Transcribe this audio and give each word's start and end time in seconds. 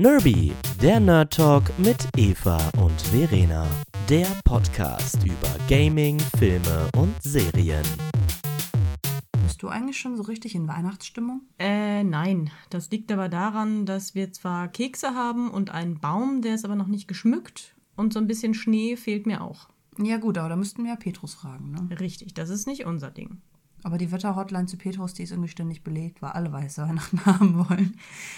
Nerby, 0.00 0.54
der 0.80 0.98
Nerd 0.98 1.34
Talk 1.34 1.78
mit 1.78 2.08
Eva 2.16 2.56
und 2.82 2.98
Verena. 3.02 3.66
Der 4.08 4.26
Podcast 4.46 5.22
über 5.26 5.54
Gaming, 5.68 6.18
Filme 6.38 6.88
und 6.96 7.14
Serien. 7.22 7.84
Bist 9.42 9.62
du 9.62 9.68
eigentlich 9.68 9.98
schon 9.98 10.16
so 10.16 10.22
richtig 10.22 10.54
in 10.54 10.66
Weihnachtsstimmung? 10.66 11.42
Äh, 11.58 12.02
nein. 12.02 12.50
Das 12.70 12.90
liegt 12.90 13.12
aber 13.12 13.28
daran, 13.28 13.84
dass 13.84 14.14
wir 14.14 14.32
zwar 14.32 14.68
Kekse 14.68 15.14
haben 15.14 15.50
und 15.50 15.68
einen 15.68 16.00
Baum, 16.00 16.40
der 16.40 16.54
ist 16.54 16.64
aber 16.64 16.76
noch 16.76 16.88
nicht 16.88 17.06
geschmückt. 17.06 17.74
Und 17.94 18.14
so 18.14 18.20
ein 18.20 18.26
bisschen 18.26 18.54
Schnee 18.54 18.96
fehlt 18.96 19.26
mir 19.26 19.42
auch. 19.42 19.68
Ja 19.98 20.16
gut, 20.16 20.38
aber 20.38 20.48
da 20.48 20.56
müssten 20.56 20.82
wir 20.82 20.92
ja 20.92 20.96
Petrus 20.96 21.34
fragen, 21.34 21.72
ne? 21.72 22.00
Richtig, 22.00 22.32
das 22.32 22.48
ist 22.48 22.66
nicht 22.66 22.86
unser 22.86 23.10
Ding. 23.10 23.42
Aber 23.82 23.98
die 23.98 24.12
Wetterhotline 24.12 24.66
zu 24.66 24.76
Petrus, 24.76 25.14
die 25.14 25.22
ist 25.22 25.30
irgendwie 25.30 25.48
ständig 25.48 25.82
belegt, 25.82 26.22
weil 26.22 26.30
alle 26.30 26.52
weiße 26.52 26.82
Weihnachten 26.88 27.24
haben 27.24 27.68
wollen. 27.68 27.96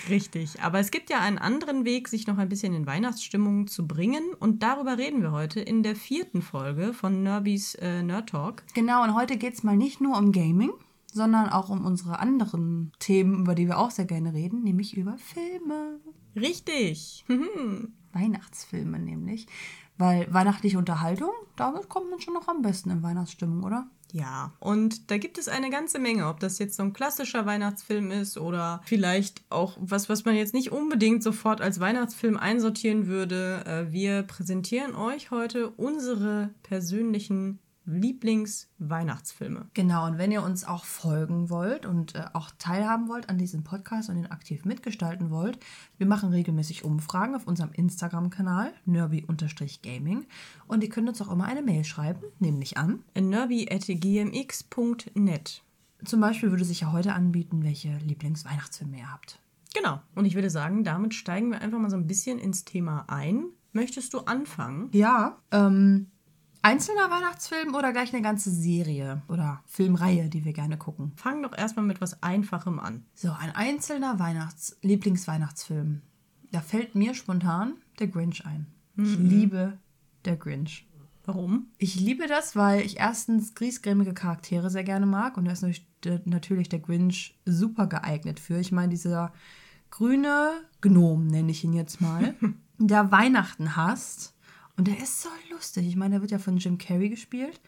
Richtig, 0.08 0.60
aber 0.62 0.78
es 0.78 0.90
gibt 0.90 1.10
ja 1.10 1.20
einen 1.20 1.38
anderen 1.38 1.84
Weg, 1.84 2.08
sich 2.08 2.26
noch 2.26 2.38
ein 2.38 2.48
bisschen 2.48 2.74
in 2.74 2.86
Weihnachtsstimmung 2.86 3.66
zu 3.66 3.86
bringen. 3.86 4.22
Und 4.38 4.62
darüber 4.62 4.98
reden 4.98 5.22
wir 5.22 5.32
heute 5.32 5.60
in 5.60 5.82
der 5.82 5.96
vierten 5.96 6.42
Folge 6.42 6.92
von 6.92 7.22
Nerbys 7.22 7.74
äh, 7.76 8.02
Nerd 8.02 8.30
Talk. 8.30 8.62
Genau, 8.74 9.02
und 9.02 9.14
heute 9.14 9.36
geht 9.36 9.54
es 9.54 9.62
mal 9.62 9.76
nicht 9.76 10.00
nur 10.00 10.16
um 10.18 10.32
Gaming, 10.32 10.72
sondern 11.12 11.48
auch 11.48 11.68
um 11.68 11.84
unsere 11.84 12.18
anderen 12.18 12.92
Themen, 12.98 13.40
über 13.40 13.54
die 13.54 13.66
wir 13.66 13.78
auch 13.78 13.90
sehr 13.90 14.06
gerne 14.06 14.32
reden, 14.32 14.62
nämlich 14.62 14.96
über 14.96 15.16
Filme. 15.18 16.00
Richtig. 16.34 17.24
Weihnachtsfilme 18.12 18.98
nämlich. 18.98 19.46
Weil 19.98 20.32
weihnachtliche 20.32 20.78
Unterhaltung, 20.78 21.30
damit 21.56 21.88
kommt 21.88 22.10
man 22.10 22.20
schon 22.20 22.34
noch 22.34 22.48
am 22.48 22.62
besten 22.62 22.90
in 22.90 23.02
Weihnachtsstimmung, 23.02 23.62
oder? 23.62 23.86
Ja, 24.12 24.52
und 24.60 25.10
da 25.10 25.16
gibt 25.16 25.38
es 25.38 25.48
eine 25.48 25.70
ganze 25.70 25.98
Menge, 25.98 26.28
ob 26.28 26.38
das 26.38 26.58
jetzt 26.58 26.76
so 26.76 26.82
ein 26.82 26.92
klassischer 26.92 27.46
Weihnachtsfilm 27.46 28.10
ist 28.10 28.36
oder 28.36 28.82
vielleicht 28.84 29.42
auch 29.48 29.78
was, 29.80 30.10
was 30.10 30.26
man 30.26 30.34
jetzt 30.34 30.52
nicht 30.52 30.70
unbedingt 30.70 31.22
sofort 31.22 31.62
als 31.62 31.80
Weihnachtsfilm 31.80 32.36
einsortieren 32.36 33.06
würde. 33.06 33.64
Äh, 33.66 33.92
Wir 33.92 34.22
präsentieren 34.22 34.94
euch 34.94 35.30
heute 35.30 35.70
unsere 35.70 36.50
persönlichen 36.62 37.58
Lieblings-Weihnachtsfilme. 37.84 39.66
Genau, 39.74 40.06
und 40.06 40.18
wenn 40.18 40.30
ihr 40.30 40.42
uns 40.42 40.64
auch 40.64 40.84
folgen 40.84 41.50
wollt 41.50 41.84
und 41.86 42.14
äh, 42.14 42.26
auch 42.32 42.50
teilhaben 42.58 43.08
wollt 43.08 43.28
an 43.28 43.38
diesem 43.38 43.64
Podcast 43.64 44.08
und 44.08 44.16
ihn 44.16 44.26
aktiv 44.26 44.64
mitgestalten 44.64 45.30
wollt, 45.30 45.58
wir 45.98 46.06
machen 46.06 46.30
regelmäßig 46.30 46.84
Umfragen 46.84 47.34
auf 47.34 47.46
unserem 47.46 47.72
Instagram-Kanal, 47.72 48.72
nerby-gaming. 48.86 50.26
Und 50.68 50.84
ihr 50.84 50.90
könnt 50.90 51.08
uns 51.08 51.20
auch 51.20 51.32
immer 51.32 51.46
eine 51.46 51.62
Mail 51.62 51.84
schreiben, 51.84 52.22
nämlich 52.38 52.76
an. 52.76 53.02
nerby.gmx.net. 53.14 54.02
Zum 56.04 56.20
Beispiel 56.20 56.50
würde 56.50 56.64
sich 56.64 56.80
ja 56.80 56.92
heute 56.92 57.14
anbieten, 57.14 57.62
welche 57.62 57.96
Lieblings-Weihnachtsfilme 57.98 58.98
ihr 58.98 59.12
habt. 59.12 59.40
Genau. 59.74 60.00
Und 60.14 60.24
ich 60.24 60.34
würde 60.34 60.50
sagen, 60.50 60.84
damit 60.84 61.14
steigen 61.14 61.50
wir 61.50 61.60
einfach 61.60 61.78
mal 61.78 61.90
so 61.90 61.96
ein 61.96 62.06
bisschen 62.06 62.38
ins 62.38 62.64
Thema 62.64 63.04
ein. 63.08 63.46
Möchtest 63.72 64.12
du 64.14 64.20
anfangen? 64.20 64.90
Ja, 64.92 65.38
ähm, 65.50 66.11
einzelner 66.62 67.10
Weihnachtsfilm 67.10 67.74
oder 67.74 67.92
gleich 67.92 68.12
eine 68.12 68.22
ganze 68.22 68.50
Serie 68.50 69.22
oder 69.28 69.62
Filmreihe, 69.66 70.28
die 70.28 70.44
wir 70.44 70.52
gerne 70.52 70.78
gucken? 70.78 71.12
Fang 71.16 71.42
doch 71.42 71.56
erstmal 71.56 71.84
mit 71.84 72.00
was 72.00 72.22
Einfachem 72.22 72.78
an. 72.78 73.04
So, 73.14 73.32
ein 73.32 73.54
einzelner 73.54 74.18
Weihnachts 74.18 74.78
Lieblingsweihnachtsfilm. 74.82 76.02
Da 76.50 76.60
fällt 76.60 76.94
mir 76.94 77.14
spontan 77.14 77.74
der 77.98 78.08
Grinch 78.08 78.46
ein. 78.46 78.66
Ich 78.96 79.16
liebe 79.18 79.78
der 80.24 80.36
Grinch. 80.36 80.86
Warum? 81.24 81.68
Ich 81.78 81.94
liebe 81.96 82.26
das, 82.26 82.56
weil 82.56 82.80
ich 82.82 82.98
erstens 82.98 83.54
griesgrämige 83.54 84.12
Charaktere 84.12 84.70
sehr 84.70 84.84
gerne 84.84 85.06
mag 85.06 85.36
und 85.36 85.44
da 85.44 85.52
ist 85.52 85.62
natürlich 85.62 85.86
der, 86.02 86.20
natürlich 86.24 86.68
der 86.68 86.80
Grinch 86.80 87.38
super 87.44 87.86
geeignet 87.86 88.40
für. 88.40 88.58
Ich 88.58 88.72
meine, 88.72 88.90
dieser 88.90 89.32
grüne 89.90 90.50
Gnom, 90.80 91.26
nenne 91.28 91.52
ich 91.52 91.62
ihn 91.62 91.74
jetzt 91.74 92.00
mal, 92.00 92.34
der 92.78 93.12
Weihnachten 93.12 93.76
hasst 93.76 94.31
und 94.76 94.88
der 94.88 94.98
ist 94.98 95.22
so 95.22 95.28
lustig. 95.50 95.86
Ich 95.86 95.96
meine, 95.96 96.14
der 96.14 96.20
wird 96.22 96.30
ja 96.30 96.38
von 96.38 96.56
Jim 96.56 96.78
Carrey 96.78 97.08
gespielt. 97.08 97.60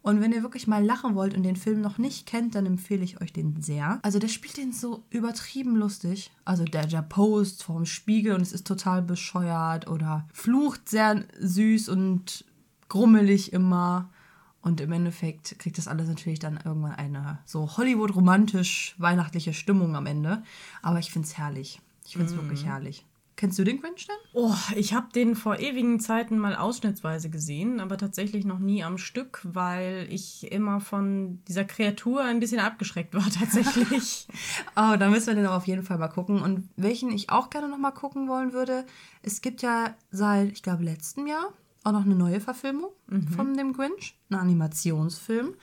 Und 0.00 0.20
wenn 0.20 0.32
ihr 0.32 0.42
wirklich 0.42 0.66
mal 0.66 0.84
lachen 0.84 1.14
wollt 1.14 1.34
und 1.34 1.42
den 1.42 1.56
Film 1.56 1.80
noch 1.80 1.98
nicht 1.98 2.26
kennt, 2.26 2.54
dann 2.54 2.66
empfehle 2.66 3.02
ich 3.02 3.20
euch 3.20 3.32
den 3.32 3.60
sehr. 3.60 3.98
Also 4.02 4.18
der 4.18 4.28
spielt 4.28 4.56
den 4.56 4.72
so 4.72 5.02
übertrieben 5.10 5.76
lustig. 5.76 6.30
Also 6.44 6.64
der, 6.64 6.86
der 6.86 7.02
post 7.02 7.64
vorm 7.64 7.84
Spiegel 7.84 8.34
und 8.34 8.40
es 8.40 8.52
ist 8.52 8.66
total 8.66 9.02
bescheuert 9.02 9.88
oder 9.88 10.26
flucht 10.32 10.88
sehr 10.88 11.24
süß 11.40 11.88
und 11.88 12.44
grummelig 12.88 13.52
immer. 13.52 14.08
Und 14.60 14.80
im 14.80 14.92
Endeffekt 14.92 15.58
kriegt 15.58 15.78
das 15.78 15.88
alles 15.88 16.08
natürlich 16.08 16.38
dann 16.38 16.60
irgendwann 16.64 16.92
eine 16.92 17.38
so 17.44 17.76
Hollywood-romantisch 17.76 18.94
weihnachtliche 18.98 19.52
Stimmung 19.52 19.96
am 19.96 20.06
Ende. 20.06 20.42
Aber 20.82 20.98
ich 20.98 21.10
finde 21.10 21.26
es 21.26 21.38
herrlich. 21.38 21.80
Ich 22.06 22.12
finde 22.12 22.26
es 22.26 22.36
wirklich 22.36 22.64
herrlich. 22.64 23.04
Kennst 23.38 23.56
du 23.56 23.62
den 23.62 23.80
Grinch 23.80 24.08
denn? 24.08 24.16
Oh, 24.32 24.52
ich 24.74 24.94
habe 24.94 25.12
den 25.14 25.36
vor 25.36 25.60
ewigen 25.60 26.00
Zeiten 26.00 26.38
mal 26.38 26.56
ausschnittsweise 26.56 27.30
gesehen, 27.30 27.78
aber 27.78 27.96
tatsächlich 27.96 28.44
noch 28.44 28.58
nie 28.58 28.82
am 28.82 28.98
Stück, 28.98 29.42
weil 29.44 30.08
ich 30.10 30.50
immer 30.50 30.80
von 30.80 31.38
dieser 31.46 31.64
Kreatur 31.64 32.24
ein 32.24 32.40
bisschen 32.40 32.58
abgeschreckt 32.58 33.14
war 33.14 33.30
tatsächlich. 33.38 34.26
Oh, 34.76 34.96
da 34.98 35.08
müssen 35.08 35.28
wir 35.28 35.34
den 35.34 35.46
aber 35.46 35.56
auf 35.56 35.66
jeden 35.66 35.84
Fall 35.84 35.98
mal 35.98 36.08
gucken. 36.08 36.42
Und 36.42 36.68
welchen 36.76 37.10
ich 37.10 37.30
auch 37.30 37.50
gerne 37.50 37.68
noch 37.68 37.78
mal 37.78 37.92
gucken 37.92 38.28
wollen 38.28 38.52
würde, 38.52 38.84
es 39.22 39.40
gibt 39.40 39.62
ja 39.62 39.94
seit, 40.10 40.52
ich 40.52 40.62
glaube, 40.62 40.82
letztem 40.82 41.26
Jahr 41.26 41.52
auch 41.84 41.92
noch 41.92 42.04
eine 42.04 42.14
neue 42.14 42.40
Verfilmung 42.40 42.90
von 43.34 43.56
dem 43.56 43.72
Grinch, 43.72 44.18
ein 44.30 44.34
Animationsfilm. 44.34 45.54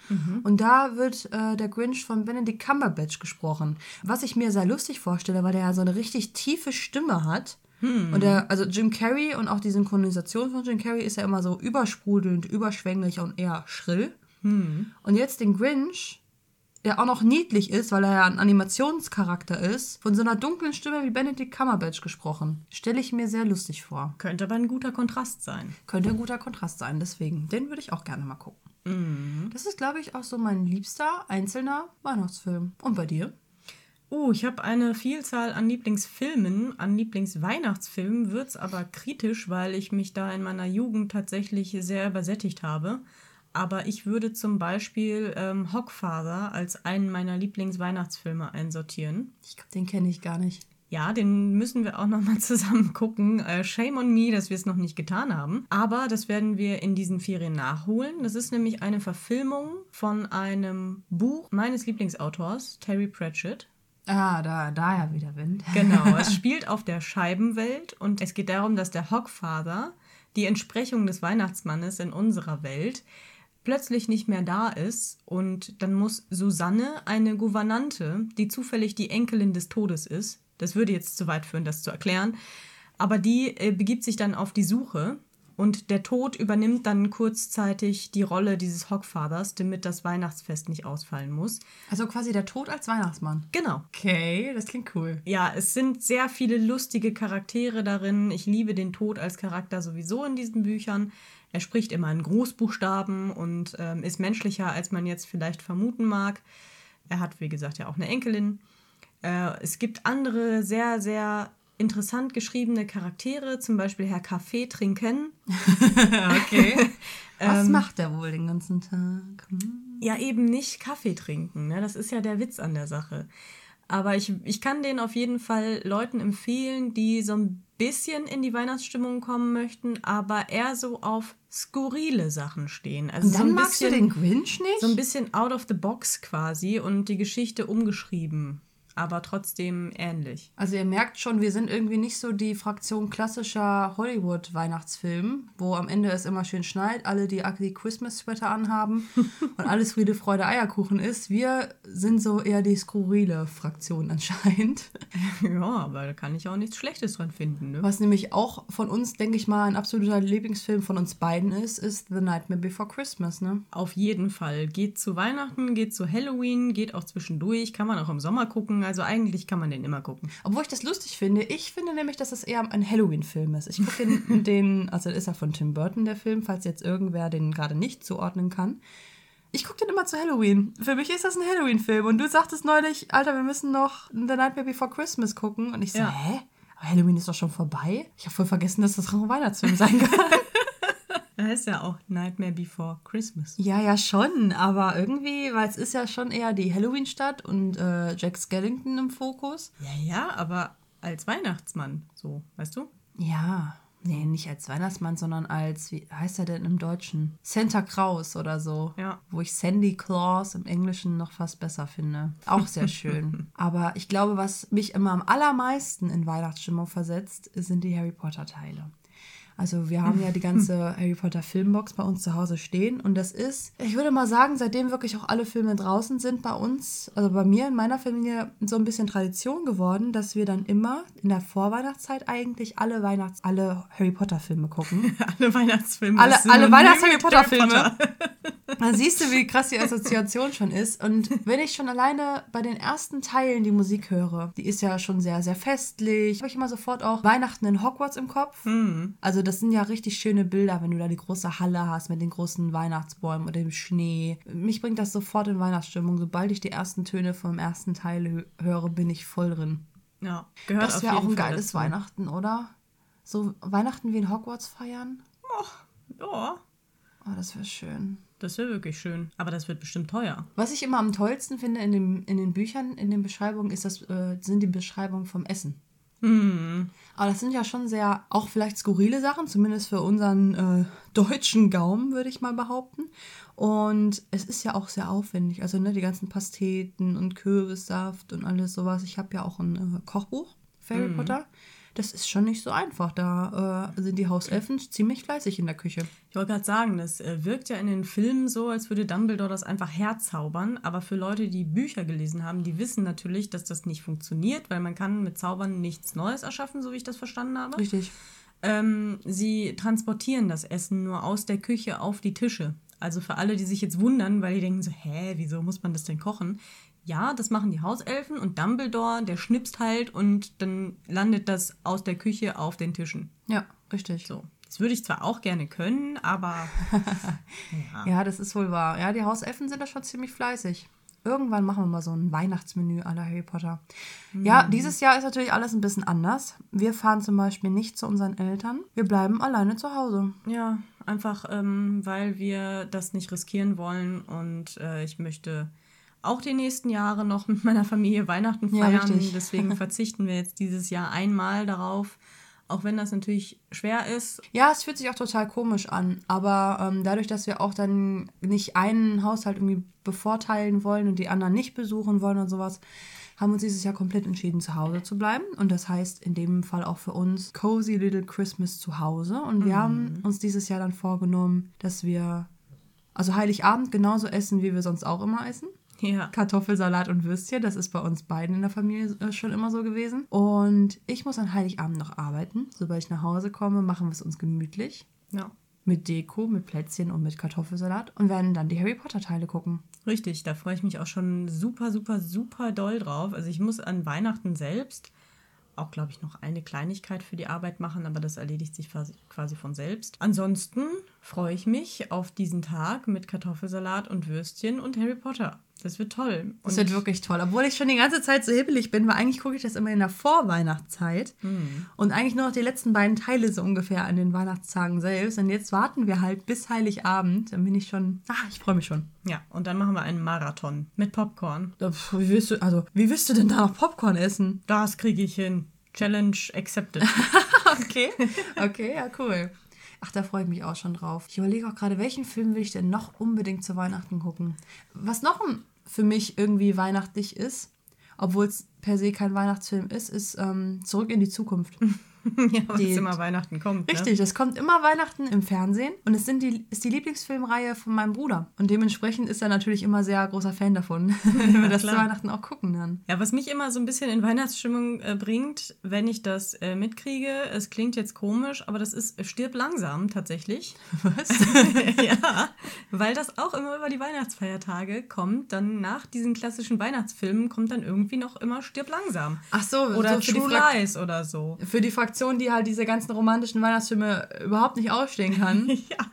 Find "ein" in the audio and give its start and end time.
18.26-18.38, 24.54-24.68, 26.10-26.18, 127.36-127.64, 134.88-134.96, 159.66-159.76, 172.72-172.90, 181.38-181.44, 189.24-189.30, 228.76-228.84, 261.24-261.26, 289.60-289.76, 332.12-332.32, 335.74-335.82, 435.42-435.64, 453.80-453.86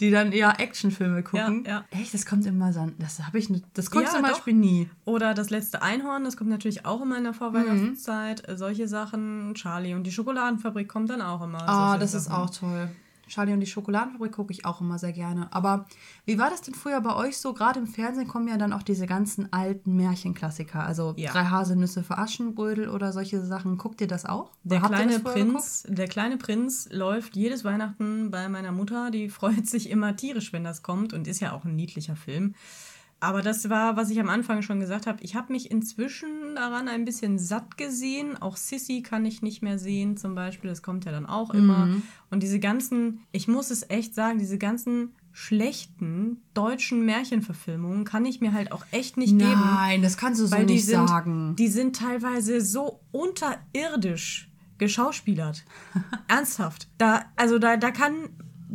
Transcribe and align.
die 0.00 0.10
dann 0.10 0.32
eher 0.32 0.58
Actionfilme 0.58 1.22
gucken. 1.22 1.64
Ja, 1.66 1.84
Echt, 1.92 2.12
das 2.14 2.26
kommt 2.26 2.44
immer 2.46 2.72
so. 2.72 2.90
Das 2.98 3.22
habe 3.24 3.38
ich, 3.38 3.48
nicht- 3.48 3.64
das 3.74 3.86
ich 3.86 3.94
Ja, 3.94 4.10
zum 4.10 4.22
doch. 4.22 4.30
Beispiel 4.30 4.52
nie. 4.54 4.90
Oder 5.04 5.34
das 5.34 5.50
letzte 5.50 5.82
Einhorn, 5.82 6.24
das 6.24 6.36
kommt 6.36 6.50
natürlich 6.50 6.84
auch 6.84 7.00
immer 7.02 7.16
in 7.16 7.22
der 7.24 7.32
Vorweihnachtszeit. 7.32 8.48
Äh, 8.48 8.56
Solche 8.56 8.88
Sachen. 8.88 9.54
Charlie 9.54 9.94
und 9.94 10.02
die 10.04 10.10
Schokoladenfabrik 10.10 10.88
kommt 10.88 11.10
dann 11.10 11.22
auch 11.22 11.42
immer. 11.44 11.62
Ah, 11.68 11.90
solche 11.90 12.00
das 12.00 12.14
ist 12.14 12.24
Sachen. 12.24 12.42
auch 12.42 12.50
toll. 12.50 12.88
Charlie 13.28 13.52
und 13.52 13.60
die 13.60 13.66
Schokoladenfabrik 13.66 14.32
gucke 14.32 14.52
ich 14.52 14.64
auch 14.64 14.80
immer 14.80 14.98
sehr 14.98 15.12
gerne. 15.12 15.52
Aber 15.52 15.86
wie 16.24 16.38
war 16.38 16.50
das 16.50 16.60
denn 16.62 16.74
früher 16.74 17.00
bei 17.00 17.14
euch 17.14 17.38
so? 17.38 17.54
Gerade 17.54 17.80
im 17.80 17.86
Fernsehen 17.86 18.28
kommen 18.28 18.48
ja 18.48 18.56
dann 18.56 18.72
auch 18.72 18.82
diese 18.82 19.06
ganzen 19.06 19.52
alten 19.52 19.96
Märchenklassiker. 19.96 20.84
Also 20.84 21.14
Ja. 21.16 21.32
Drei 21.32 21.44
Haselnüsse 21.44 22.02
für 22.02 22.18
Aschenbrödel 22.18 22.88
oder 22.88 23.12
solche 23.12 23.44
Sachen. 23.44 23.78
Guckt 23.78 24.00
ihr 24.00 24.06
das 24.08 24.24
auch? 24.24 24.50
Der 24.64 24.82
Habt 24.82 24.94
kleine 24.94 25.20
Prinz, 25.20 25.84
der 25.88 26.08
kleine 26.08 26.36
Prinz 26.36 26.88
läuft 26.90 27.36
jedes 27.36 27.64
Weihnachten 27.64 28.30
bei 28.30 28.48
meiner 28.48 28.72
Mutter. 28.72 29.10
Die 29.10 29.28
freut 29.28 29.66
sich 29.66 29.90
immer 29.90 30.16
tierisch, 30.16 30.52
wenn 30.52 30.64
das 30.64 30.82
kommt 30.82 31.12
und 31.12 31.26
ist 31.28 31.40
ja 31.40 31.52
auch 31.52 31.64
ein 31.64 31.76
niedlicher 31.76 32.16
Film. 32.16 32.54
Aber 33.24 33.40
das 33.40 33.70
war, 33.70 33.96
was 33.96 34.10
ich 34.10 34.20
am 34.20 34.28
Anfang 34.28 34.60
schon 34.60 34.80
gesagt 34.80 35.06
habe. 35.06 35.18
Ich 35.22 35.34
habe 35.34 35.50
mich 35.50 35.70
inzwischen 35.70 36.54
daran 36.56 36.88
ein 36.88 37.06
bisschen 37.06 37.38
satt 37.38 37.78
gesehen. 37.78 38.36
Auch 38.36 38.58
Sissy 38.58 39.02
kann 39.02 39.24
ich 39.24 39.40
nicht 39.40 39.62
mehr 39.62 39.78
sehen, 39.78 40.18
zum 40.18 40.34
Beispiel. 40.34 40.68
Das 40.68 40.82
kommt 40.82 41.06
ja 41.06 41.12
dann 41.12 41.24
auch 41.24 41.50
immer. 41.54 41.88
Und 42.30 42.42
diese 42.42 42.60
ganzen, 42.60 43.20
ich 43.32 43.48
muss 43.48 43.70
es 43.70 43.88
echt 43.88 44.14
sagen, 44.14 44.38
diese 44.38 44.58
ganzen 44.58 45.14
schlechten 45.32 46.42
deutschen 46.52 47.04
Märchenverfilmungen 47.06 48.04
kann 48.04 48.26
ich 48.26 48.42
mir 48.42 48.52
halt 48.52 48.72
auch 48.72 48.84
echt 48.90 49.16
nicht 49.16 49.32
guckt? 49.32 49.42
geben. 49.42 49.60
Nein, 49.60 50.02
das 50.02 50.16
kannst 50.16 50.40
du 50.40 50.46
so 50.46 50.56
nicht 50.58 50.84
sind, 50.84 51.08
sagen. 51.08 51.56
die 51.56 51.68
sind 51.68 51.96
teilweise 51.96 52.60
so 52.60 53.00
unterirdisch 53.10 54.50
geschauspielert. 54.78 55.64
Ernsthaft. 56.28 56.88
Da, 56.98 57.24
also 57.36 57.58
da, 57.58 57.76
da 57.76 57.90
kann. 57.90 58.28